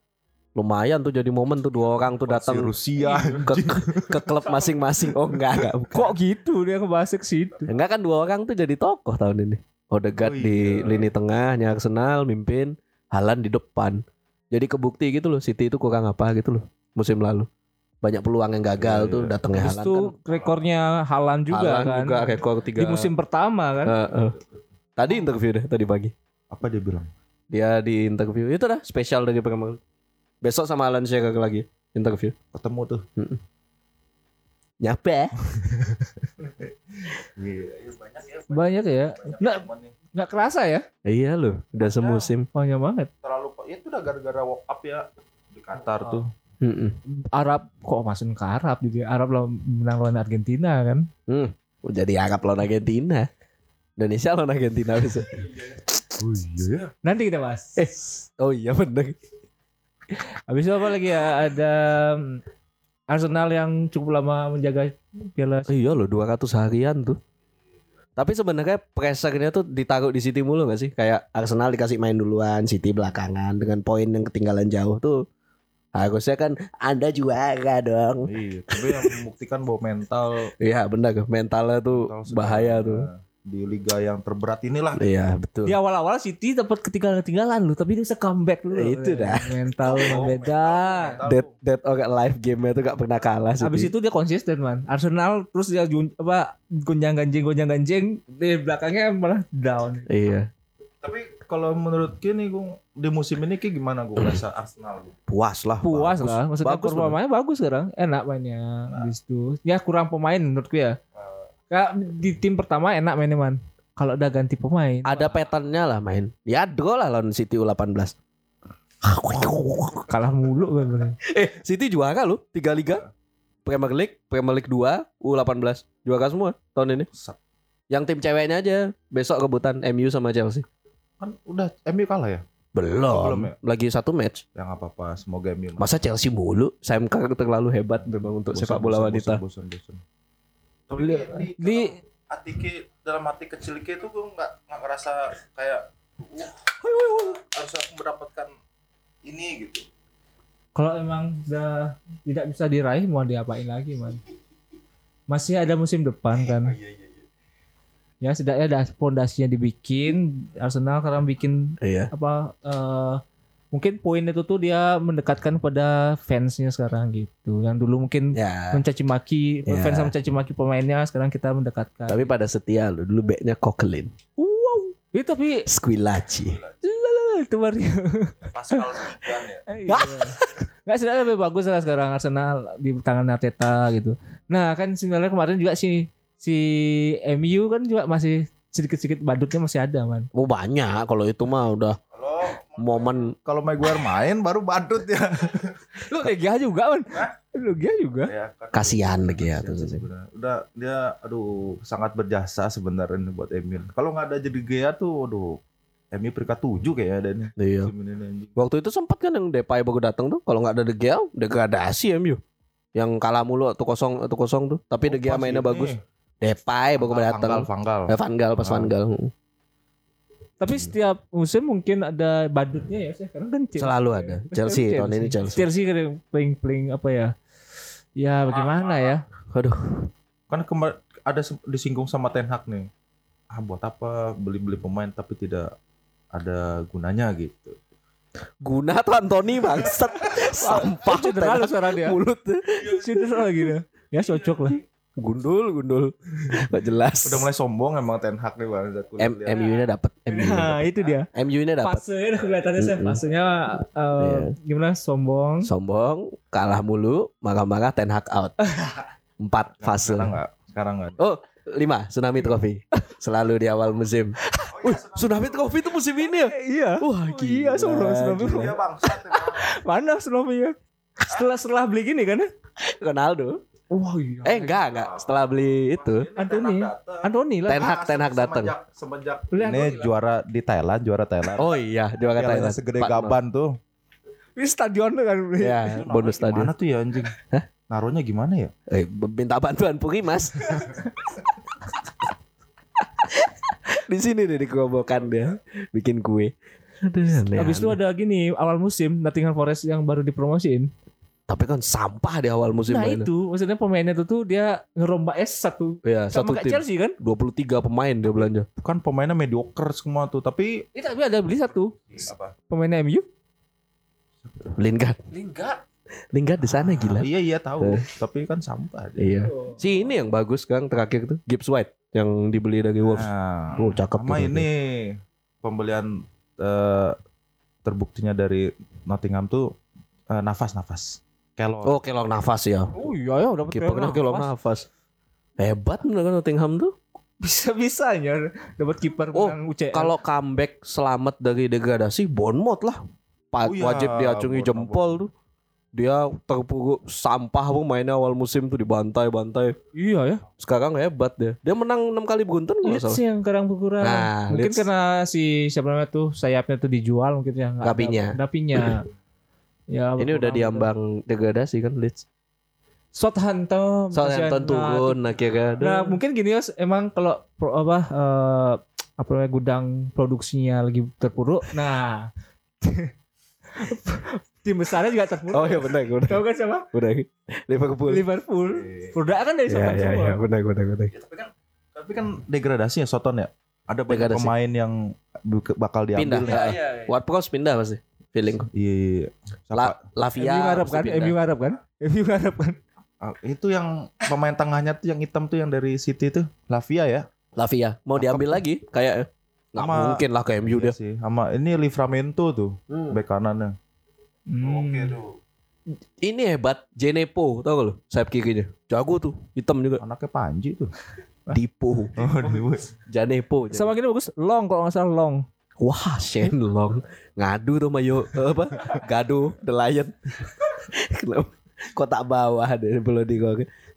[0.56, 3.14] Lumayan tuh jadi momen tuh dua orang tuh datang Rusia.
[3.46, 3.62] ke,
[4.10, 5.14] ke klub masing-masing.
[5.14, 5.74] Oh enggak, enggak.
[5.86, 7.62] Kok gitu dia ngebahas ke situ?
[7.62, 9.58] Enggak kan dua orang tuh jadi tokoh tahun ini.
[9.88, 10.84] Odegaard Oh, di iya.
[10.84, 12.76] lini tengahnya Arsenal mimpin,
[13.08, 14.04] Halan di depan.
[14.48, 17.48] Jadi kebukti gitu loh City itu kurang apa gitu loh musim lalu.
[17.98, 19.30] Banyak peluang yang gagal Iya, tuh iya.
[19.30, 20.04] datangnya Halan itu kan.
[20.28, 22.00] rekornya Halan juga Haaland kan.
[22.04, 22.78] juga rekor tiga.
[22.78, 23.86] Di musim pertama kan.
[23.86, 24.28] Heeh.
[24.92, 26.10] Tadi interview deh tadi pagi.
[26.46, 27.04] Apa dia bilang?
[27.46, 29.84] Dia di interview itu dah spesial dari Premier League.
[30.38, 32.30] Besok sama Alan Shearer lagi interview.
[32.52, 33.00] Ketemu tuh.
[34.78, 35.26] Nyapa?
[37.38, 38.38] Iya, banyak ya.
[38.48, 39.06] Banyak ya.
[39.38, 39.56] Nggak,
[40.14, 40.80] nggak kerasa ya?
[41.06, 42.44] iya loh, udah semusim.
[42.50, 43.08] Banyak banget.
[43.22, 45.08] Terlalu itu udah gara-gara walk up ya
[45.52, 46.24] di Qatar tuh.
[46.58, 46.90] Mm-mm.
[47.30, 49.14] Arab kok masukin ke Arab gitu ya.
[49.14, 51.06] Arab lawan menang lawan Argentina kan.
[51.30, 51.54] Hmm.
[51.86, 53.30] Oh, Jadi Arab lawan Argentina.
[53.94, 55.26] Indonesia lawan Argentina besok.
[56.18, 56.84] Oh iya ya.
[56.98, 57.78] Nanti kita bahas.
[57.78, 57.86] Eh.
[58.42, 59.14] Oh iya bener.
[60.50, 61.46] Habis itu apa lagi ya?
[61.46, 61.72] Ada
[62.18, 62.42] mm,
[63.08, 64.92] Arsenal yang cukup lama menjaga
[65.32, 65.64] piala.
[65.72, 67.16] Iya loh 200 harian tuh.
[68.12, 70.90] Tapi sebenarnya pressure-nya tuh ditaruh di City mulu gak sih?
[70.92, 75.30] Kayak Arsenal dikasih main duluan, City belakangan dengan poin yang ketinggalan jauh tuh.
[75.88, 78.28] Harusnya kan Anda juara dong.
[78.28, 80.28] Iya, tapi yang membuktikan bahwa mental
[80.60, 83.02] Iya benar mentalnya tuh mental bahaya tuh.
[83.48, 84.94] Nah, di liga yang terberat inilah.
[84.98, 85.64] Iya betul.
[85.64, 88.76] Di awal-awal City dapat ketinggalan-ketinggalan loh, tapi dia bisa comeback dulu.
[88.76, 89.40] Ya, itu dah.
[89.48, 90.68] Mental Oh, beda.
[91.08, 93.64] mental Dead dead or live game-nya tuh gak pernah kalah City.
[93.64, 94.84] Habis itu dia konsisten man.
[94.84, 100.04] Arsenal terus dia jun- apa gonjang ganjing gonjang ganjing di belakangnya malah down.
[100.06, 100.52] Iya.
[100.98, 105.00] Tapi kalau menurut Ki nih Gung, di musim ini Ki gimana gue rasa Arsenal?
[105.24, 105.80] Puas lah.
[105.80, 106.28] Puas bagus.
[106.28, 108.60] lah, maksudnya Bagus performanya bagus sekarang, enak mainnya.
[108.92, 111.00] Habis itu ya kurang pemain menurutku ya.
[111.68, 113.54] Kayak di tim pertama enak mainnya man.
[113.92, 116.30] Kalau udah ganti pemain, Ada patternnya lah main.
[116.46, 118.14] Ya draw lah lawan City U18.
[120.10, 121.10] kalah mulu kan bener.
[121.34, 123.10] Eh, City juara loh, tiga liga.
[123.66, 125.84] Premier League, Premier League 2, U18.
[126.06, 127.04] Juara semua tahun ini.
[127.92, 128.76] Yang tim ceweknya aja
[129.12, 130.64] besok rebutan MU sama Chelsea.
[131.20, 132.40] Kan udah MU kalah ya?
[132.72, 133.02] Belum.
[133.02, 133.54] belum ya?
[133.60, 134.46] Lagi satu match.
[134.54, 135.74] Yang apa-apa semoga MU.
[135.76, 136.72] Masa Chelsea mulu?
[136.80, 139.32] Sam Kerr terlalu hebat memang untuk Bosan, sepak bola bosan, wanita.
[139.42, 139.94] Bosan, bosan,
[140.88, 141.38] bosan.
[141.38, 141.92] Di- di-
[142.28, 142.70] hati Ki
[143.00, 145.12] dalam hati kecil Ki itu gue nggak nggak ngerasa
[145.52, 145.80] kayak
[146.18, 148.48] uh, harus aku mendapatkan
[149.22, 149.88] ini gitu.
[150.72, 154.14] Kalau emang udah tidak bisa diraih mau diapain lagi man.
[155.24, 156.62] Masih ada musim depan kan.
[158.18, 160.46] Ya setidaknya ada pondasinya dibikin.
[160.54, 162.10] Arsenal sekarang bikin Iya.
[162.10, 163.14] apa eh,
[163.68, 167.60] mungkin poin itu tuh dia mendekatkan pada fansnya sekarang gitu.
[167.60, 168.72] Yang dulu mungkin Ya.
[168.72, 169.76] mencaci maki Ya.
[169.78, 172.08] fans yang mencaci maki pemainnya sekarang kita mendekatkan.
[172.08, 173.04] Tapi pada setia loh.
[173.04, 174.08] Dulu backnya Coquelin.
[174.34, 174.80] wow.
[175.08, 176.52] Itu tapi Squillaci.
[176.80, 177.78] Lalalala, itu baru.
[178.50, 179.38] Pascal ya.
[179.78, 179.98] Iya.
[180.82, 184.16] Nggak sebenarnya lebih bagus lah sekarang Arsenal di tangan Arteta gitu.
[184.48, 186.56] Nah kan sebenarnya kemarin juga si si
[187.34, 190.28] MU kan juga masih sedikit-sedikit badutnya masih ada man.
[190.30, 191.04] Oh banyak.
[191.04, 191.94] Kalau itu mah udah
[192.78, 195.18] momen kalau Maguire main baru badut ya.
[196.14, 197.02] Lu Legia juga man.
[197.52, 198.24] Legia juga.
[198.30, 198.68] ya kan.
[198.70, 199.58] kasihan lagi ya.
[199.60, 199.74] Kasihan tuh.
[199.82, 200.28] sih sebenarnya.
[200.32, 203.90] Udah dia aduh sangat berjasa sebenarnya buat Emil.
[203.92, 205.58] Kalau nggak ada jadi Gea tuh aduh
[206.08, 207.48] MU peringkat 7 kayaknya ada nih.
[207.60, 207.84] Iya.
[208.56, 210.40] Waktu itu sempat kan yang Depay baru datang tuh.
[210.40, 212.40] Kalau nggak ada De Gea, degradasi MU.
[212.96, 214.78] Yang kalah mulu atau kosong atau kosong tuh.
[214.88, 215.92] Tapi De Gea Pas mainnya ini, bagus.
[216.40, 217.60] Depay baru datang.
[217.66, 218.00] Vanggal.
[218.08, 218.68] Eh, Van Gaal pas.
[218.72, 219.04] Van Gaal.
[220.58, 223.86] Tapi setiap musim mungkin ada badutnya ya sekarang kan Chelsea.
[223.86, 224.36] Selalu ada.
[224.50, 225.54] Chelsea, tahun ini Chelsea.
[225.54, 227.28] Chelsea kan playing playing apa ya?
[228.10, 229.16] Ya bagaimana ya?
[229.54, 229.74] Aduh.
[230.50, 232.90] Kan kemar ada disinggung sama Ten Hag nih.
[233.46, 235.78] Ah buat apa beli-beli pemain tapi tidak
[236.26, 237.78] ada gunanya gitu.
[238.58, 240.10] Guna tuh Anthony bangsat.
[240.50, 242.08] Sampah Cedera lu sekarang dia.
[242.10, 242.42] mulut.
[243.06, 243.80] Cedera lagi dia.
[244.10, 244.72] Ya cocok lah.
[245.18, 246.04] Gundul, gundul.
[246.72, 247.26] Gak jelas.
[247.26, 248.94] Udah mulai sombong emang Ten Hag nih Bang.
[249.18, 250.10] M MU-nya dapat.
[250.24, 251.26] MU-nya Nah, itu dia.
[251.34, 251.98] MU-nya dapat.
[251.98, 253.04] Fasenya udah kelihatannya Mm-mm.
[253.04, 253.44] fasenya
[253.90, 254.38] eh, Iya.
[254.64, 255.60] gimana sombong.
[255.60, 258.54] Sombong, kalah mulu, marah-marah Ten Hag out.
[259.42, 260.12] Empat fase.
[260.12, 261.12] Sekarang enggak, sekarang enggak.
[261.16, 261.34] Oh,
[261.68, 262.80] lima Tsunami Trophy.
[263.18, 264.32] Selalu di awal musim.
[264.80, 266.48] Wih, Tsunami Trophy itu musim ini ya?
[266.56, 266.90] Iya.
[266.98, 268.46] Wah, Iya, tsunami.
[268.46, 268.62] gila.
[268.62, 269.46] Dia bangsat emang.
[269.82, 270.70] Mana tsunami ya?
[271.18, 272.48] Setelah setelah beli gini kan ya?
[273.00, 273.66] Ronaldo.
[273.88, 274.44] Wah iya.
[274.44, 276.28] Eh enggak enggak setelah beli itu.
[276.36, 276.84] Anthony.
[277.24, 277.70] Anthony lah.
[277.72, 278.64] Ten Hag Ten Hag datang.
[278.92, 281.56] Semenjak, semenjak ini juara di Thailand, juara Thailand.
[281.56, 283.80] Oh iya, kata Pialanya segede gaban tuh.
[284.52, 285.38] Ini stadion tuh kan.
[285.56, 286.52] Ya, Itu bonus tadi.
[286.52, 287.24] Gimana tuh ya anjing?
[287.88, 288.70] Naruhnya gimana ya?
[288.92, 290.52] Eh, minta bantuan Puri Mas.
[294.08, 295.56] di sini deh dikerobokan dia
[295.96, 296.52] bikin kue.
[296.98, 297.22] Aduh,
[297.54, 300.90] Habis itu ada gini awal musim Nottingham Forest yang baru dipromosiin.
[301.48, 303.24] Tapi kan sampah di awal musim Nah mainnya.
[303.24, 306.72] itu maksudnya pemainnya tuh tuh dia ngerombak S satu Ya, satu sama kayak tim.
[306.76, 307.10] Chelsea kan?
[307.16, 308.62] 23 pemain dia belanja.
[308.78, 311.96] Kan pemainnya mediocre semua tuh, tapi Itu tapi ada beli satu
[312.30, 312.52] apa?
[312.66, 313.24] pemainnya MU.
[314.76, 315.18] Lingard.
[315.30, 315.80] Lingard.
[316.30, 317.20] Lingard di sana gila.
[317.20, 318.02] Iya iya tahu, Eh.
[318.16, 319.20] tapi kan sampah dia.
[319.20, 319.42] Iya.
[319.76, 323.20] Si ini yang bagus kan terakhir tuh Gibbs White yang dibeli dari Wolves.
[323.20, 324.44] Nah, Oh, cakep sama tuh.
[324.46, 324.70] ini
[325.58, 326.24] pembelian
[326.56, 327.12] eh,
[327.80, 328.72] terbuktinya dari
[329.04, 329.76] Nottingham tuh
[330.26, 331.20] eh, nafas-nafas.
[331.58, 331.82] Kelor.
[331.82, 332.86] Oh, kelong nafas ya.
[332.86, 334.86] Oh iya ya dapat Kipernya kelong nafas.
[335.58, 336.94] Hebat bener kan Nottingham tuh.
[337.34, 339.90] Bisa bisanya dapat kiper Oh, menang UCL.
[339.90, 343.02] Kalau comeback selamat dari degradasi Bournemouth lah.
[343.48, 345.30] Pa- Oh iya, wajib diacungi jempol tuh.
[345.88, 349.72] Dia terpuruk sampah pun mainnya awal musim tuh dibantai-bantai.
[349.90, 350.38] iya ya.
[350.54, 351.56] Sekarang hebat dia.
[351.58, 353.26] Dia menang 6 kali beruntun kalau nggak Leeds salah.
[353.26, 354.04] yang sekarang berkurang.
[354.04, 354.78] Nah, mungkin Leeds.
[354.78, 357.70] karena si siapa namanya tuh sayapnya tuh dijual mungkin ya.
[357.72, 358.36] Dapinya.
[358.36, 358.78] Dapinya.
[359.88, 360.12] ya.
[360.14, 362.28] Ini udah diambang degradasi kan Leeds.
[363.08, 364.12] Southampton.
[364.12, 365.74] Southampton Nah, turun akhirnya.
[365.74, 368.74] Nah mungkin gini Yos, emang kalau pro, apa eh,
[369.16, 371.64] apa namanya gudang produksinya lagi terpuruk.
[371.72, 372.30] Nah
[374.62, 375.56] tim besarnya juga terpuruk.
[375.56, 376.28] Oh iya benar benar.
[376.28, 376.78] Tahu kan siapa?
[376.90, 377.10] Benar.
[377.66, 378.12] Liverpool.
[378.12, 378.68] Liverpool.
[379.10, 380.24] Produk kan dari Iya Southampton iya semua.
[380.24, 381.06] iya benar benar benar.
[381.08, 381.48] Ya, tapi kan
[381.90, 383.48] tapi kan degradasi ya Soton ya.
[383.88, 384.44] Ada banyak Degradasi.
[384.44, 384.92] pemain yang
[385.74, 386.44] bakal Pindah.
[386.44, 386.44] diambil.
[386.68, 387.08] ya.
[387.08, 387.96] Ward Prowse pindah pasti.
[388.30, 388.58] Feeling.
[388.70, 389.28] Iya, iya.
[389.64, 389.72] Siapa?
[389.72, 390.50] La, Lavia.
[390.50, 391.18] MU ngarep pasti kan?
[391.18, 391.74] MU ngarep kan?
[392.02, 392.72] MU ngarep kan?
[393.18, 393.86] Ah, itu yang
[394.20, 397.20] pemain tengahnya tuh yang hitam tuh yang dari City tuh Lavia ya.
[397.50, 399.34] Lavia mau diambil lagi kayak
[399.68, 400.92] nggak Sama- mungkin lah ke MU Iya dia.
[400.94, 401.12] sih.
[401.16, 403.10] Sama ini Livramento tuh Hmm.
[403.10, 403.74] bek kanannya.
[404.46, 404.94] Hmm.
[405.10, 405.42] tuh.
[406.20, 410.92] Ini hebat Jenepo tau gak lo sayap kirinya jago tuh hitam juga Anaknya Panji tuh.
[411.48, 412.38] Dipo Oh,
[413.08, 415.34] Janepo Sama gini bagus, long kalau nggak salah long.
[415.78, 417.00] Wah Shenlong
[417.38, 418.66] ngadu tuh Mayo apa
[419.06, 420.08] Gado The Lion.
[421.18, 421.58] Kenapa?
[421.94, 423.38] kotak bawah deh belum di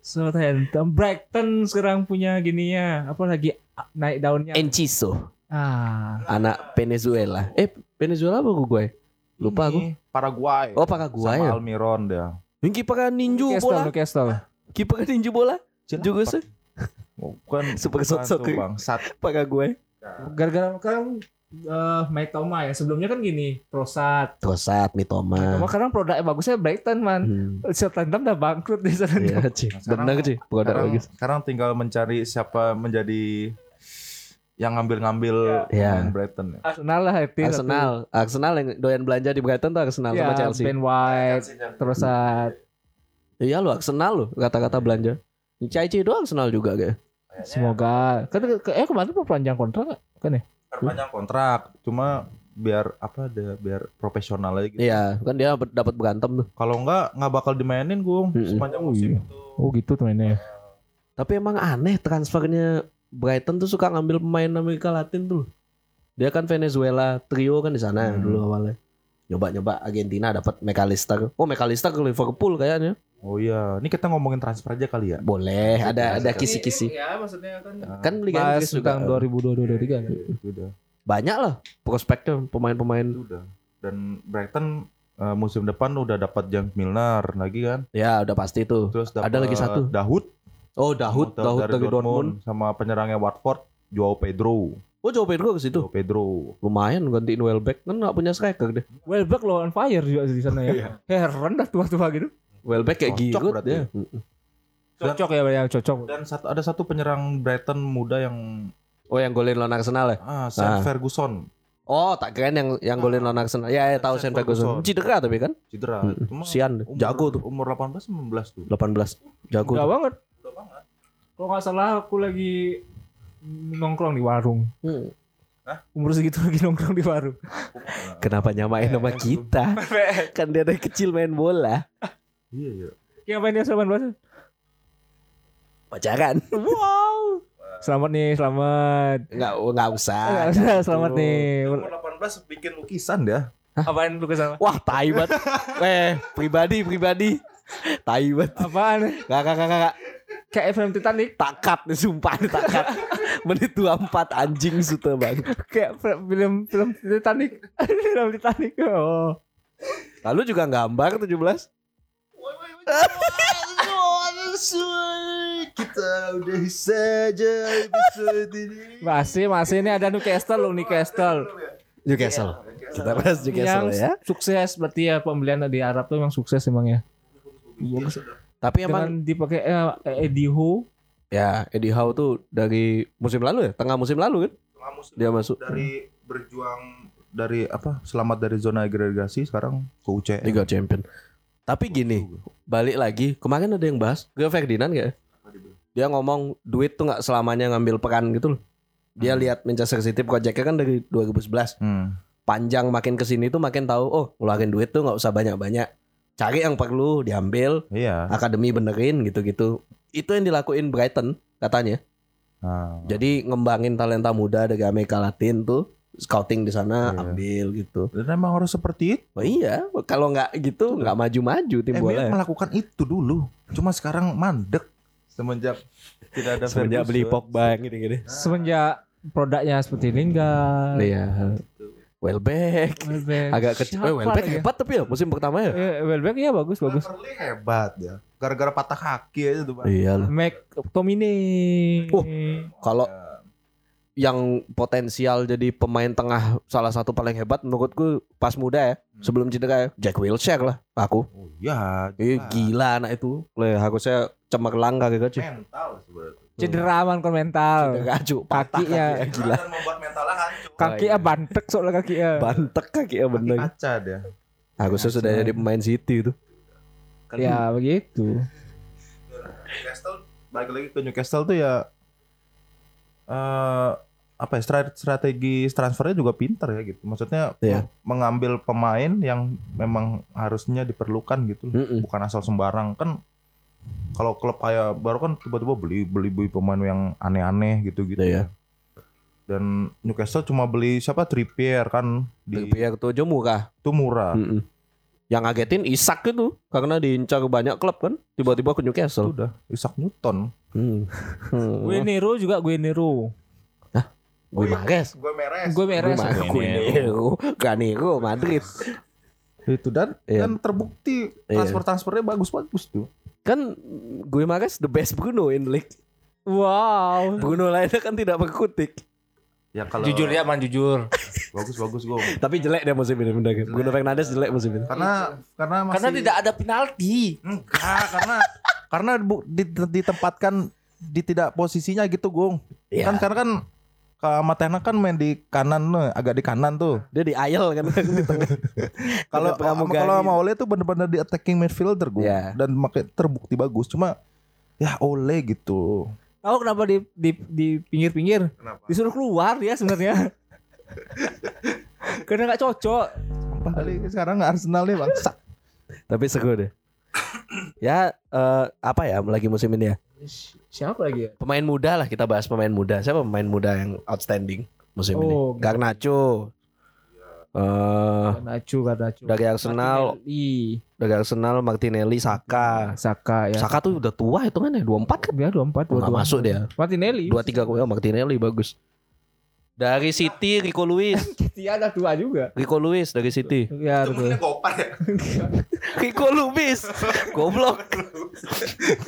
[0.01, 3.53] Southampton, Brighton sekarang punya gininya, apa lagi
[3.93, 4.53] naik daunnya.
[4.57, 5.29] Enciso.
[5.45, 7.53] Ah, anak Venezuela.
[7.53, 7.69] Eh
[8.01, 8.85] Venezuela apa gue
[9.37, 9.93] lupa aku.
[10.09, 10.73] Paraguay.
[10.73, 11.51] oh Paraguay Sama ya?
[11.53, 12.27] Almiron dia.
[12.61, 13.81] yang kiper ninju Newcastle, bola.
[13.89, 14.29] Newcastle.
[14.73, 15.55] kiper ninju bola?
[15.85, 16.43] Juga sih.
[17.17, 18.39] Bukan Super bukan sok-sok.
[18.41, 19.01] tuh, Bangsat.
[19.21, 19.77] Paraguay.
[20.33, 21.21] Gara-gara kan
[21.53, 24.39] eh Mike Toma ya, sebelumnya kan gini, Prosat.
[24.39, 27.21] Tosat Mitoma Toma sekarang produknya bagusnya Brighton man.
[27.21, 27.51] hmm.
[27.69, 29.15] Southampton udah bangkrut di sana.
[29.17, 29.37] Iya.
[29.37, 31.03] Nah, sekarang- Benar sih, produk Sekarang, bagus.
[31.11, 33.51] sekarang tinggal mencari siapa menjadi
[34.55, 35.35] yang ngambil-ngambil
[35.67, 35.97] Ya.
[35.97, 36.59] pemain Brighton ya.
[36.63, 37.39] Arsenal lah itu.
[37.41, 40.63] Arsenal, Arsenal yang doyan belanja di Brighton tuh Arsenal Ya, sama Chelsea.
[40.63, 42.51] Ben White, Prosat.
[43.37, 45.17] Iya lo Arsenal lo kata-kata belanja.
[45.59, 46.95] Caici doang Arsenal juga kayak.
[47.41, 48.27] Semoga.
[48.27, 50.41] Kan ke- eh kemarin perpanjang kontrak kan ya?
[50.71, 54.79] Perpanjang kontrak, cuma biar apa deh biar profesional aja gitu.
[54.79, 56.47] Iya, kan dia dapat berantem tuh.
[56.55, 58.47] Kalau enggak nggak bakal dimainin gue Mm-mm.
[58.47, 59.19] sepanjang Oh, musim iya.
[59.19, 59.35] itu.
[59.59, 60.39] Oh gitu tuh mainnya.
[61.11, 65.43] Tapi emang aneh transfernya Brighton tuh suka ngambil pemain Amerika Latin tuh.
[66.15, 68.23] Dia kan Venezuela trio kan di sana Hmm.
[68.23, 68.75] dulu awalnya.
[69.27, 71.31] Nyoba-nyoba Argentina dapat McAllister.
[71.35, 72.95] Oh McAllister ke Liverpool kayaknya.
[73.21, 75.19] Oh iya, ini kita ngomongin transfer aja kali ya.
[75.21, 76.89] Boleh, ada ada kisi-kisi.
[76.89, 78.01] Ya maksudnya kan.
[78.01, 80.03] Kan Liga Inggris juga tentang 2022-2023 kan.
[80.09, 80.69] Itu udah,
[81.05, 81.53] banyak lah
[81.85, 83.05] prospeknya pemain-pemain.
[83.05, 83.43] itu udah.
[83.81, 84.89] Dan Brighton
[85.21, 87.85] eh, musim depan udah dapat James Milner lagi kan.
[87.93, 88.89] Ya udah pasti tuh.
[88.89, 89.85] Terus Ada lagi satu.
[89.89, 90.25] Dahut,
[90.71, 92.39] Oh Dahut, Dahut dari, Dortmund.
[92.47, 94.79] sama penyerangnya Watford, Joao Pedro.
[95.01, 95.81] Oh Joe Pedro ke situ.
[95.81, 96.55] Joao Pedro.
[96.61, 98.85] Lumayan gantiin Welbeck kan nggak punya striker deh.
[99.03, 101.01] Welbeck lo on fire juga di sana ya.
[101.11, 102.29] Heran dah tua-tua gitu.
[102.61, 103.71] Welbeck kayak Giroud berarti.
[103.71, 103.83] ya.
[104.97, 105.97] Cocok ya yang cocok.
[106.05, 108.69] Dan satu, ada satu penyerang Brighton muda yang
[109.05, 110.17] Oh yang golin lawan Arsenal ya?
[110.21, 110.81] ah, Sam Ah.
[110.81, 111.51] Ferguson
[111.83, 113.67] Oh tak keren yang yang golin lawan Arsenal.
[113.67, 114.79] Ya, ya tahu Sam Ferguson.
[114.79, 114.85] Ferguson.
[114.85, 115.51] Cedera tapi kan?
[115.67, 115.99] cedera.
[115.99, 117.41] Hmm, Cuma Sian, umur- jago tuh.
[117.41, 118.63] Umur 18 19 tuh.
[118.65, 119.19] 18.
[119.49, 119.73] Jago.
[119.75, 119.91] Enggak tuh.
[119.91, 120.13] banget.
[121.33, 122.85] Kalau nggak salah aku lagi
[123.73, 124.69] nongkrong di warung.
[124.79, 125.09] Hmm.
[125.91, 127.35] Umur segitu lagi nongkrong di warung.
[128.19, 129.75] Kenapa nyamain nama kita?
[130.37, 131.89] kan dia dari kecil main bola.
[132.51, 132.91] Iya, iya.
[133.31, 134.11] Yang main dia sama bahasa.
[135.87, 136.35] Pacaran.
[136.51, 137.43] Wow.
[137.79, 139.19] Selamat nih, selamat.
[139.31, 140.25] Enggak enggak usah.
[140.27, 141.41] Enggak usah, selamat nih.
[141.71, 141.79] Umur
[142.19, 143.55] 18 bikin lukisan dia.
[143.71, 144.59] Apaan lu ke sana?
[144.59, 145.39] Wah, tai banget.
[145.87, 147.39] eh, pribadi, pribadi.
[148.03, 148.51] Tai banget.
[148.59, 148.99] Apaan?
[149.31, 149.95] Gak, gak, gak, gak.
[150.51, 151.29] Kayak film Titanic.
[151.39, 152.85] Takat nih, sumpah nih takat.
[153.47, 155.55] Menit 24 anjing suta banget.
[155.71, 157.63] Kayak film film Titanic.
[158.11, 158.75] film Titanic.
[158.83, 159.39] Oh.
[160.27, 161.31] Lalu juga gambar 17.
[165.71, 167.53] Kita udah saja.
[169.01, 171.45] Masih masih ini ada Newcastle loh Newcastle.
[172.05, 172.61] Newcastle.
[172.91, 174.11] Kita bahas Newcastle yang ya.
[174.25, 176.99] sukses berarti ya pembelian di Arab tuh emang sukses emang ya.
[178.61, 180.85] Tapi emang Dengan dipakai eh, Eddie Howe
[181.31, 184.53] ya Eddie Howe tuh dari musim lalu ya, tengah musim lalu kan
[185.15, 188.03] dia masuk dari berjuang dari apa?
[188.03, 190.43] Selamat dari zona agregasi sekarang ke UCL.
[190.43, 191.01] Liga Champion.
[191.71, 192.27] Tapi gini,
[192.67, 194.99] balik lagi kemarin ada yang bahas Gue Ferdinand gak?
[194.99, 195.11] ya?
[195.95, 198.61] Dia ngomong duit tuh nggak selamanya ngambil peran gitu loh.
[199.15, 201.79] Dia lihat Manchester City projectnya kan dari 2011.
[201.79, 202.19] Hmm.
[202.43, 205.87] Panjang makin ke sini tuh makin tahu oh ngeluarin duit tuh nggak usah banyak-banyak.
[206.35, 208.27] Cari yang perlu diambil, Iya.
[208.27, 209.87] akademi benerin gitu-gitu.
[210.11, 212.03] Itu yang dilakuin Brighton katanya.
[212.59, 217.21] Nah, Jadi ngembangin talenta muda dari Amerika Latin tuh scouting di sana Iya.
[217.21, 218.01] ambil gitu.
[218.11, 219.23] dan emang harus seperti itu.
[219.31, 222.21] Oh iya, kalau nggak gitu nggak maju-maju tim MU bola.
[222.21, 222.29] ya.
[222.29, 223.47] melakukan itu dulu.
[223.69, 224.83] Cuma sekarang mandek
[225.27, 225.79] semenjak
[226.29, 227.23] tidak ada Semenjak beli.
[227.23, 228.23] Pogba gini-gini.
[228.25, 230.97] semenjak produknya seperti Lingard.
[230.97, 231.55] Iya.
[232.17, 233.01] Welbeck.
[233.01, 233.49] Welbeck.
[233.49, 233.97] Agak kecil.
[233.99, 234.51] Eh, Welbeck ya?
[234.55, 235.71] hebat tapi ya musim pertama ya.
[235.71, 237.01] Eh, Welbeck ya bagus bagus.
[237.01, 238.21] Cleverley hebat ya.
[238.37, 239.81] Gara-gara patah kaki aja tuh.
[239.83, 240.27] Iya lah.
[240.29, 242.09] McTominay.
[242.09, 242.21] Oh.
[242.77, 243.05] Kalau
[244.13, 244.37] yang
[244.69, 249.89] potensial jadi pemain tengah salah satu paling hebat menurutku pas muda ya sebelum cedera ya
[249.97, 252.49] Jack Wilshere lah aku Oh iya, eh, jelas.
[252.49, 256.39] gila anak itu Le, harusnya cemerlang kagak cuy mental sebenarnya.
[256.53, 257.81] Cedera aman kon mental.
[257.95, 260.71] cedera cu patah kaki, gila Dan membuat mentalnya hancur.
[260.75, 262.31] Kaki ya bantek soalnya kaki ya.
[262.37, 264.19] bantek kaki ya Kaki bener kaca dia.
[264.75, 266.31] harusnya sudah jadi pemain City itu
[267.31, 268.43] Ya begitu.
[269.63, 270.17] Newcastle
[270.51, 271.87] balik lagi ke Newcastle tuh ya
[273.31, 273.91] eh
[274.41, 277.05] apa ya strate- strategi transfernya juga pintar ya gitu.
[277.05, 277.85] Maksudnya Iya.
[278.01, 281.69] mengambil pemain yang memang harusnya diperlukan gitu.
[281.69, 282.01] Mm-mm.
[282.01, 283.21] Bukan asal sembarang kan
[284.17, 288.49] kalau klub kayak baru kan tiba-tiba beli beli beli pemain yang aneh-aneh gitu-gitu ya.
[289.45, 294.33] Dan Newcastle cuma beli siapa Trippier kan di Trippier tuh aja murah itu murah.
[294.33, 294.61] Mm-mm.
[295.31, 299.95] yang ngagetin Isak itu karena diincar banyak klub kan tiba-tiba ke Itu Newcastle udah Isaac
[299.95, 300.49] Newton.
[300.73, 300.99] Hmm.
[301.51, 301.75] hmm.
[301.85, 303.31] Gue Nero juga gue Nero.
[304.51, 305.71] gue Mares Gue meres.
[305.71, 306.19] Gue gue Meres.
[306.51, 308.59] Gue Nero Ganero Madrid
[309.63, 310.43] Itu dan Iya.
[310.43, 311.63] dan terbukti Iya.
[311.63, 313.07] transfer-transfernya bagus-bagus tuh.
[313.47, 313.57] kan
[314.27, 315.95] gue Mares the best Bruno in league
[316.43, 317.37] Wow.
[317.37, 319.05] Bruno lainnya kan tidak berkutik
[319.71, 321.07] Ya kalau Jujur ya man jujur.
[321.51, 322.19] bagus bagus gue.
[322.43, 326.09] tapi jelek dia musim ini bener Bruno Fernandes jelek musim ini Karena karena masih Karena
[326.13, 327.15] tidak ada penalti.
[327.39, 328.35] enggak karena
[328.91, 329.35] karena bu,
[329.87, 330.67] ditempatkan
[331.01, 332.59] di tidak posisinya gitu, Gung.
[332.87, 333.07] Iya.
[333.07, 333.49] Kan karena kan
[334.21, 337.01] Matena kan main di kanan nih, agak di kanan tuh.
[337.09, 338.53] dia di ayel kan di tengah.
[339.33, 342.53] Kalau kalau sama Ole tuh bener-bener di attacking midfielder gue Iya.
[342.53, 343.89] dan makai terbukti bagus.
[343.89, 344.21] Cuma
[344.77, 346.05] ya Ole gitu.
[346.41, 348.49] Tahu kenapa di di di pinggir-pinggir?
[348.51, 348.81] Kenapa?
[348.85, 350.33] Disuruh keluar ya sebenarnya.
[352.27, 353.05] Karena nggak cocok.
[353.29, 355.31] Sumpah kali sekarang nggak Arsenal nih bangsa.
[356.07, 356.71] tapi seru deh
[357.77, 359.95] ya eh, apa ya lagi musim ini ya
[360.65, 361.31] Siapa lagi ya?
[361.35, 365.51] pemain muda lah kita bahas pemain muda siapa pemain muda yang outstanding musim ini Oh,
[365.53, 366.47] Garnacho
[367.51, 369.23] eh Garnacho, Garnacho.
[369.27, 373.57] dari Arsenal Martinelli, dari Arsenal Martinelli Saka Saka ya.
[373.57, 377.25] Saka tuh udah tua itu kan ya 24 kan Ya 24 nggak masuk dia Martinelli.
[377.33, 378.77] 23 oh, Martinelli bagus
[379.73, 381.25] dari City Rico Lewis
[381.57, 382.53] Dia ada dua juga.
[382.53, 384.37] Rico Lewis dari City Ya betul.
[384.37, 384.93] gopar ya.
[386.05, 386.85] Rico Lewis
[387.33, 387.81] goblok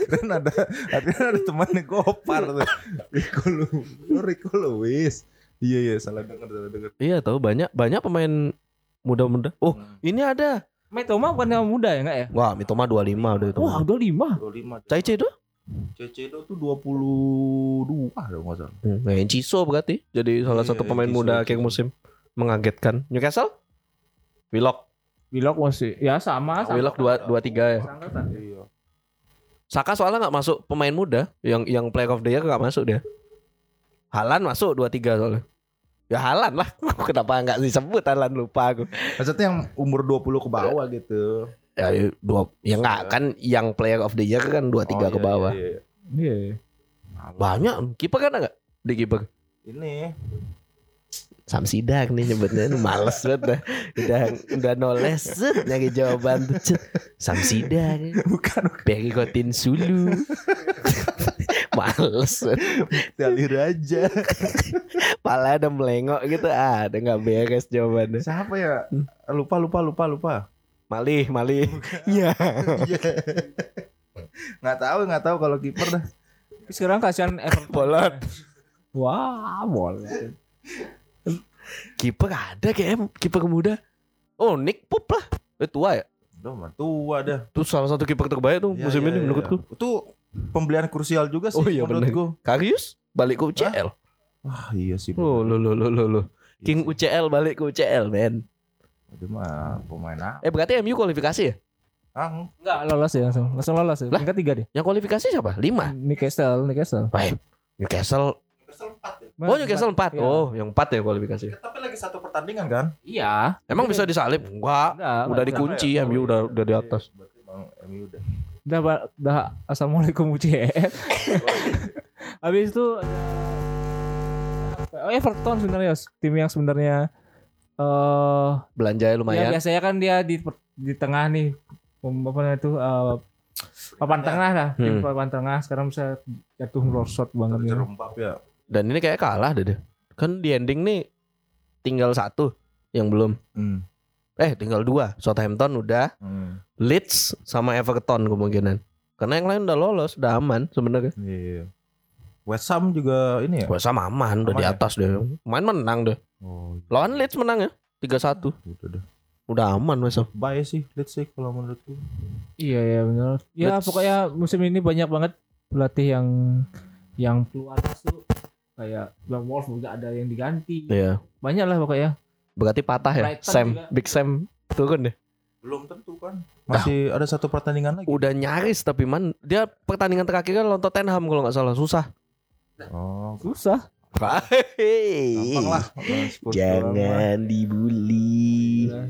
[0.09, 0.51] kan ada
[0.89, 2.65] artinya ada temannya gopar tuh.
[3.13, 3.89] Rico Lewis.
[4.09, 5.15] Rico Lewis.
[5.61, 6.89] Iya iya salah dengar salah dengar.
[6.97, 8.51] iya tahu banyak banyak pemain
[8.99, 12.27] muda-muda oh ini ada Metoma bukan yang muda ya enggak ya?
[12.29, 14.29] wah Mitoma 25 udah itu Wah, udah lima.
[14.37, 14.85] 25.
[14.85, 15.27] Caice itu
[15.95, 18.75] CC itu tuh 22 kalau nggak salah.
[18.83, 21.87] Hmm, nah, Enciso berarti jadi salah Iya, satu pemain Enciso, muda akhir musim
[22.35, 23.07] mengagetkan.
[23.07, 23.47] Newcastle?
[24.51, 24.91] Willock,
[25.31, 26.75] Willock masih ya sama sama.
[26.75, 27.81] Willock dua dua tiga ya.
[27.81, 28.23] Seangkatan.
[28.35, 28.61] Iya.
[29.71, 32.99] Saka soalnya nggak masuk pemain muda, yang yang player of the year nggak masuk dia.
[34.11, 35.41] Halan masuk dua tiga soalnya.
[36.13, 36.69] Ya Halan lah,
[37.09, 38.85] kenapa nggak disebut Halan lupa aku.
[39.17, 41.49] Maksudnya yang umur 20 ke bawah gitu.
[41.73, 41.89] Ya
[42.21, 45.25] dua, ya nggak kan yang player of the year kan dua tiga Oh, ke iya,
[45.25, 45.51] bawah.
[45.57, 45.67] iya,
[46.13, 46.35] iya.
[46.37, 46.55] Iya.
[47.33, 48.53] Banyak, kiper kan nggak
[48.85, 49.25] di kiper.
[49.65, 50.13] Ini
[51.43, 53.59] Samsidak nih nyebutnya males banget dah.
[53.99, 54.21] Udah
[54.53, 56.79] udah noles set, nyari jawaban tuh.
[57.19, 57.99] Samsidak.
[58.31, 60.13] Bukan Perikotin sulu.
[61.77, 62.87] males banget.
[63.15, 64.03] Tali Raja.
[65.25, 68.19] Pala ada melengok gitu ah, ada nggak beres jawabannya.
[68.19, 68.87] Siapa ya?
[69.31, 70.33] Lupa lupa lupa lupa.
[70.91, 71.67] Malih, malih.
[72.05, 72.35] Iya.
[74.61, 76.03] nggak tahu nggak tahu kalau kiper dah.
[76.69, 77.71] Sekarang kasihan Everton.
[77.71, 78.13] Bolot.
[78.93, 80.37] Wah, boleh.
[81.97, 83.79] Kiper ada kayak kiper muda.
[84.35, 85.23] Oh, Nick Pup lah.
[85.57, 86.05] Eh, tua ya?
[86.43, 87.39] Udah mah tua dah.
[87.47, 89.55] Itu salah satu kiper terbaik tuh Iya, musim iya, ini iya, menurutku.
[89.63, 89.71] iya.
[89.79, 89.89] Itu
[90.51, 92.35] pembelian krusial juga sih Oh iya, menurutku.
[92.41, 93.93] Karius balik ke UCL.
[94.43, 95.13] Wah iya sih.
[95.15, 96.21] Oh, lo lo lo lo lo.
[96.59, 98.43] King UCL balik ke UCL, men.
[99.13, 100.41] Itu mah pemain apa?
[100.41, 101.53] Eh, berarti MU kualifikasi ya?
[102.13, 103.47] Ah, Enggak lolos ya langsung.
[103.53, 104.07] Langsung lolos ya.
[104.09, 104.19] Lah?
[104.21, 104.65] Tingkat tiga deh.
[104.69, 105.51] Yang kualifikasi siapa?
[105.57, 105.93] Lima.
[105.93, 107.09] Newcastle, Newcastle.
[107.09, 107.37] Baik.
[107.77, 108.37] Newcastle.
[109.37, 109.49] ya?
[109.49, 110.11] Oh, Newcastle empat.
[110.13, 110.21] Iya.
[110.21, 111.57] Oh, yang empat ya kualifikasi.
[111.57, 112.85] Tapi lagi satu pertandingan kan?
[113.01, 113.57] Iya.
[113.65, 114.45] Emang bisa disalip?
[114.45, 114.97] Enggak.
[114.97, 115.45] Enggak, Udah enggak.
[115.49, 116.05] dikunci ya?
[116.05, 117.09] MU udah udah di atas.
[117.11, 118.21] Berarti Bang MU udah.
[118.63, 118.99] Udah, Pak.
[119.13, 120.71] udah assalamualaikum UCL.
[122.39, 122.85] Habis itu
[124.93, 126.07] Oh Everton sebenarnya Yos.
[126.17, 127.11] tim yang sebenarnya
[127.73, 129.51] eh Belanjanya ya lumayan.
[129.51, 130.39] biasanya kan dia di
[130.73, 131.51] di tengah nih
[131.99, 133.13] Pem- apa namanya itu eh,
[133.95, 135.03] papan tengah lah tim Hmm.
[135.03, 136.23] papan tengah sekarang bisa
[136.55, 137.65] jatuh merosot banget.
[137.65, 138.33] Terjerembab ya.
[138.63, 139.65] Dan ini kayak kalah deh.
[139.65, 139.79] deh.
[140.13, 141.09] Kan di ending nih
[141.81, 142.55] tinggal satu
[142.91, 143.35] yang belum.
[143.51, 143.83] Hmm.
[144.35, 145.13] Eh, tinggal dua.
[145.17, 146.57] Southampton udah, Hmm.
[146.75, 148.81] Leeds sama Everton kemungkinan.
[149.13, 151.13] Karena yang lain udah lolos, udah aman sebenarnya.
[151.15, 151.69] Iya.
[152.43, 153.67] West Ham juga ini ya?
[153.67, 154.73] Wah, sama aman, udah Aman di ya?
[154.73, 155.07] atas deh.
[155.43, 156.17] Main menang deh.
[156.37, 158.51] Oh, Lawan Leeds menang ya, 3-1.
[158.67, 159.03] udah deh.
[159.45, 160.27] Udah aman West Ham.
[160.33, 161.95] Baik sih, let's see kalau menurutku.
[162.55, 163.37] Iya ya benar.
[163.53, 165.31] Ya Let's- pokoknya musim ini banyak banget
[165.67, 166.27] pelatih yang
[167.15, 168.25] yang keluar masuk
[168.73, 170.89] kayak Bang Wolf juga ada yang diganti.
[170.89, 171.21] Iya.
[171.39, 172.09] Banyak lah pokoknya.
[172.53, 173.23] Berarti patah ya.
[173.25, 173.83] Brighton Sam, juga.
[173.89, 174.27] Big Sam
[174.69, 175.15] turun deh.
[175.63, 176.43] Belum tentu kan.
[176.67, 178.07] Masih ada satu pertandingan lagi.
[178.07, 182.11] Udah nyaris tapi man dia pertandingan terakhir kan lawan Tottenham kalau nggak salah susah.
[182.91, 183.87] Oh, Susah.
[184.13, 185.83] gampang mah.
[186.51, 188.89] Jangan dibully.
[188.89, 189.01] Iya.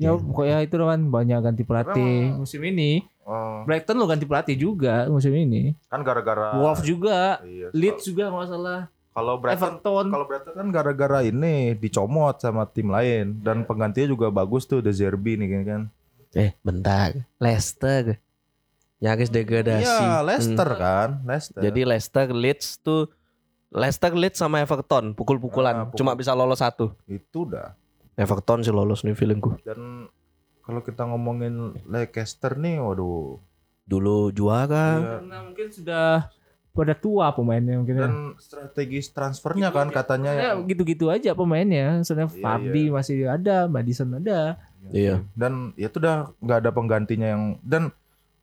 [0.00, 3.04] Ya pokoknya itu kan banyak ganti pelatih musim ini.
[3.20, 5.76] Oh, Brighton lo ganti pelatih juga musim ini.
[5.92, 7.68] kan gara-gara Wolf juga, Iya.
[7.70, 8.88] Leeds juga nggak salah.
[9.10, 10.06] Kalau Brighton Everton.
[10.08, 14.90] kalau Brighton kan gara-gara ini dicomot sama tim lain dan penggantinya juga bagus tuh The
[14.90, 15.82] Zerbi nih kan.
[16.30, 17.26] Eh, bentar.
[17.36, 18.22] Leicester.
[19.00, 19.82] Nyaris degradasi.
[19.82, 20.78] Iya, Leicester Hmm.
[20.78, 21.60] kan, Leicester.
[21.60, 23.08] Jadi Leicester Leeds tuh
[23.68, 25.74] Leicester Leeds sama Everton pukul-pukulan.
[25.74, 25.98] Ah, pukul.
[25.98, 26.94] Cuma bisa lolos satu.
[27.06, 27.74] itu dah.
[28.14, 29.56] Everton sih lolos nih feelingku.
[29.62, 30.06] Dan
[30.60, 33.40] kalau kita ngomongin Leicester nih, waduh.
[33.82, 34.86] Dulu juara.
[34.94, 35.10] Iya.
[35.18, 36.08] Karena mungkin sudah
[36.70, 37.94] pada tua pemainnya mungkin.
[37.94, 38.02] ya.
[38.06, 41.98] Dan strategi transfernya kan katanya Ya gitu-gitu aja pemainnya.
[42.02, 44.54] Soalnya Iya, Fardi masih ada, Madison ada.
[44.88, 45.26] Iya.
[45.34, 47.90] Dan ya itu udah nggak ada penggantinya yang dan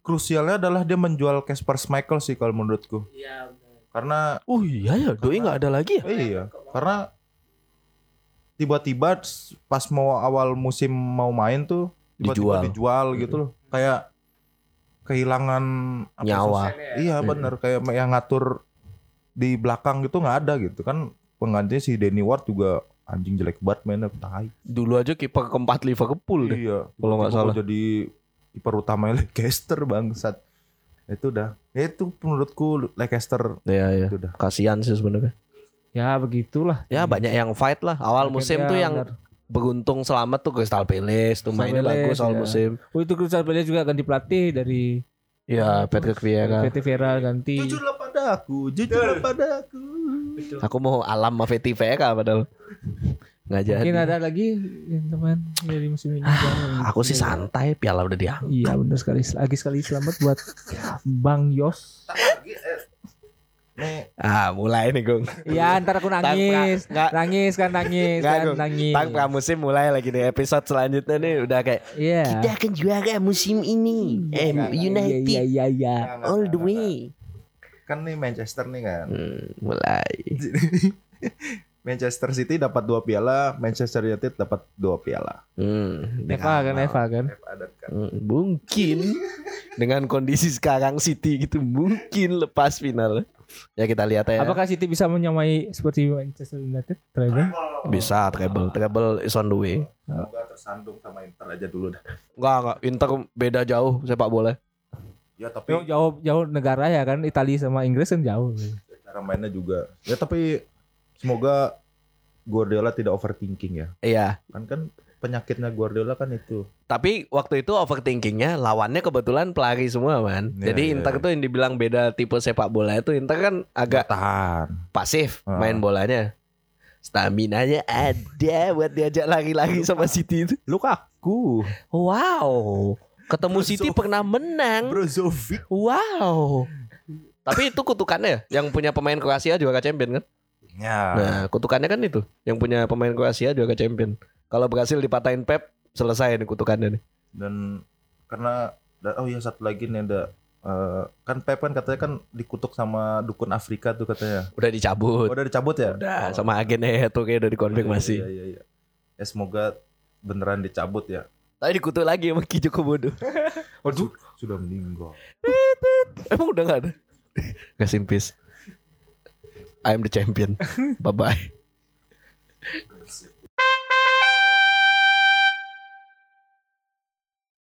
[0.03, 3.07] krusialnya adalah dia menjual Casper Schmeichel sih kalau menurutku.
[3.11, 3.51] Iya.
[3.91, 6.03] Karena Oh iya ya, doi nggak ada lagi ya?
[6.05, 7.09] iya, karena
[8.53, 9.21] tiba-tiba
[9.65, 12.61] pas mau awal musim mau main tuh tiba-tiba Dijual.
[12.65, 13.49] dijual gitu loh.
[13.69, 14.09] Kayak
[15.07, 15.63] kehilangan
[16.13, 16.63] apa Nyawa.
[16.67, 17.07] sih?
[17.07, 18.67] Iya bener kayak yang ngatur
[19.31, 23.81] di belakang gitu nggak ada gitu kan penggantinya si Danny Ward juga anjing jelek banget
[23.85, 24.51] mainnya tai.
[24.61, 26.59] Dulu aja kiper keempat Liverpool deh.
[26.59, 27.53] Iya, Kalau nggak salah.
[27.55, 28.11] jadi
[28.51, 30.35] kiper utama Leicester bangsat.
[31.07, 31.55] Itu dah.
[31.71, 34.07] Ya itu menurutku Leicester Iya iya.
[34.11, 34.27] itu.
[34.35, 35.31] Kasihan sih sebenarnya.
[35.95, 36.83] Ya begitulah.
[36.89, 37.95] Ya banyak yang fight lah.
[37.95, 39.09] Awal musim Akhirnya tuh yang benar.
[39.47, 42.39] Beruntung selamat tuh Crystal Palace tuh mainnya bagus awal ya.
[42.43, 42.69] musim.
[42.91, 44.83] Oh itu Crystal Palace juga ganti pelatih dari
[45.47, 46.59] Iya, Patrick Vieira.
[46.67, 47.55] PT Vera ganti.
[47.55, 49.87] Jujurlah padaku, jujurlah padaku.
[50.59, 52.43] Aku mau alam sama Veti Vieira padahal.
[53.47, 53.79] Nggak jadi.
[53.79, 54.59] Mungkin ada lagi
[55.07, 56.27] teman dari musim ini.
[56.27, 58.51] Jangan Aku sih santai, piala udah diambil.
[58.51, 59.23] Iya benar sekali.
[59.23, 60.37] Lagi sekali selamat buat
[61.07, 62.11] Bang Yos.
[63.77, 65.21] Nih, Ah, mulai nih, Gung.
[65.45, 66.89] Iya ntar aku nangis.
[66.89, 68.57] Nggak- Nangis kan nangis Nggak, kan Gung.
[68.57, 68.89] nangis.
[68.91, 72.41] Tang pramusim mulai lagi nih episode selanjutnya nih udah kayak Iya.
[72.57, 74.33] akan juara musim ini.
[74.33, 75.95] Iya, Iya iya iya.
[76.21, 77.13] all the way.
[77.85, 79.05] kan nih Manchester nih kan.
[79.07, 80.11] Hmm, mulai.
[81.87, 85.47] Manchester City dapat dua piala, Manchester United dapat dua piala.
[85.55, 87.25] Hmm, Eva kan Eva kan.
[87.79, 87.89] Kan.
[87.89, 88.97] hmm, mungkin
[89.79, 93.23] dengan kondisi sekarang City gitu mungkin lepas final.
[93.73, 94.43] Ya kita lihat ya.
[94.43, 96.97] Apakah City bisa menyamai seperti Manchester United?
[97.15, 97.47] Treble?
[97.87, 99.75] Bisa treble, treble is on the way.
[100.03, 102.01] Semoga tersandung sama Inter aja dulu dah.
[102.35, 102.77] Enggak, enggak.
[102.83, 104.53] Inter beda jauh sepak bola.
[105.37, 108.57] Ya tapi Jauh, jauh jauh negara ya kan Italia sama Inggris kan jauh.
[109.05, 109.87] cara mainnya juga.
[110.03, 110.65] Ya tapi
[111.15, 111.77] semoga
[112.43, 113.87] Guardiola tidak overthinking ya.
[114.01, 114.27] Iya.
[114.51, 114.79] Kan kan
[115.17, 116.69] penyakitnya Guardiola kan itu.
[116.85, 120.53] Tapi waktu itu overthinkingnya lawannya kebetulan pelari semua man.
[120.57, 121.21] Iya, Jadi iya, Inter iya.
[121.21, 124.93] tuh yang dibilang beda tipe sepak bola itu Inter kan agak Tahan.
[124.93, 125.57] pasif Ah.
[125.57, 126.37] main bolanya.
[127.01, 130.55] Stamina-nya ada buat diajak lari-lari sama City itu.
[130.67, 131.63] Lukaku.
[131.87, 132.99] Wow.
[133.31, 134.91] Ketemu City pernah menang.
[134.91, 135.63] Brozovic.
[135.71, 136.67] Wow.
[137.47, 140.23] Tapi itu kutukannya ya, yang punya pemain Kroasia juara champion kan?
[140.75, 140.99] Ya.
[141.15, 144.19] Nah, kutukannya kan itu, yang punya pemain Kroasia juara champion.
[144.47, 147.01] Kalau berhasil dipatahin Pep, selesai nih kutukannya nih.
[147.31, 147.83] Dan
[148.25, 148.73] karena
[149.15, 150.31] oh ya satu lagi nih ada
[150.61, 154.47] eh, kan Pep kan katanya kan dikutuk sama dukun Afrika tuh katanya.
[154.53, 155.27] Udah Oh, dicabut.
[155.27, 155.91] udah dicabut ya?
[155.93, 156.35] Udah, Oh.
[156.35, 158.15] sama agennya itu kayak udah dikonfirmasi.
[158.17, 158.61] Iya, iya, iya.
[159.15, 159.75] Ya semoga
[160.19, 161.27] beneran dicabut ya.
[161.57, 163.09] Tapi dikutuk lagi sama Ki Joko Bodo.
[163.81, 165.11] Waduh, sudah meninggal.
[166.31, 166.91] Emang udah gak ada?
[167.75, 168.31] Rest in peace.
[169.81, 170.55] I am the champion.
[171.03, 171.41] Bye bye.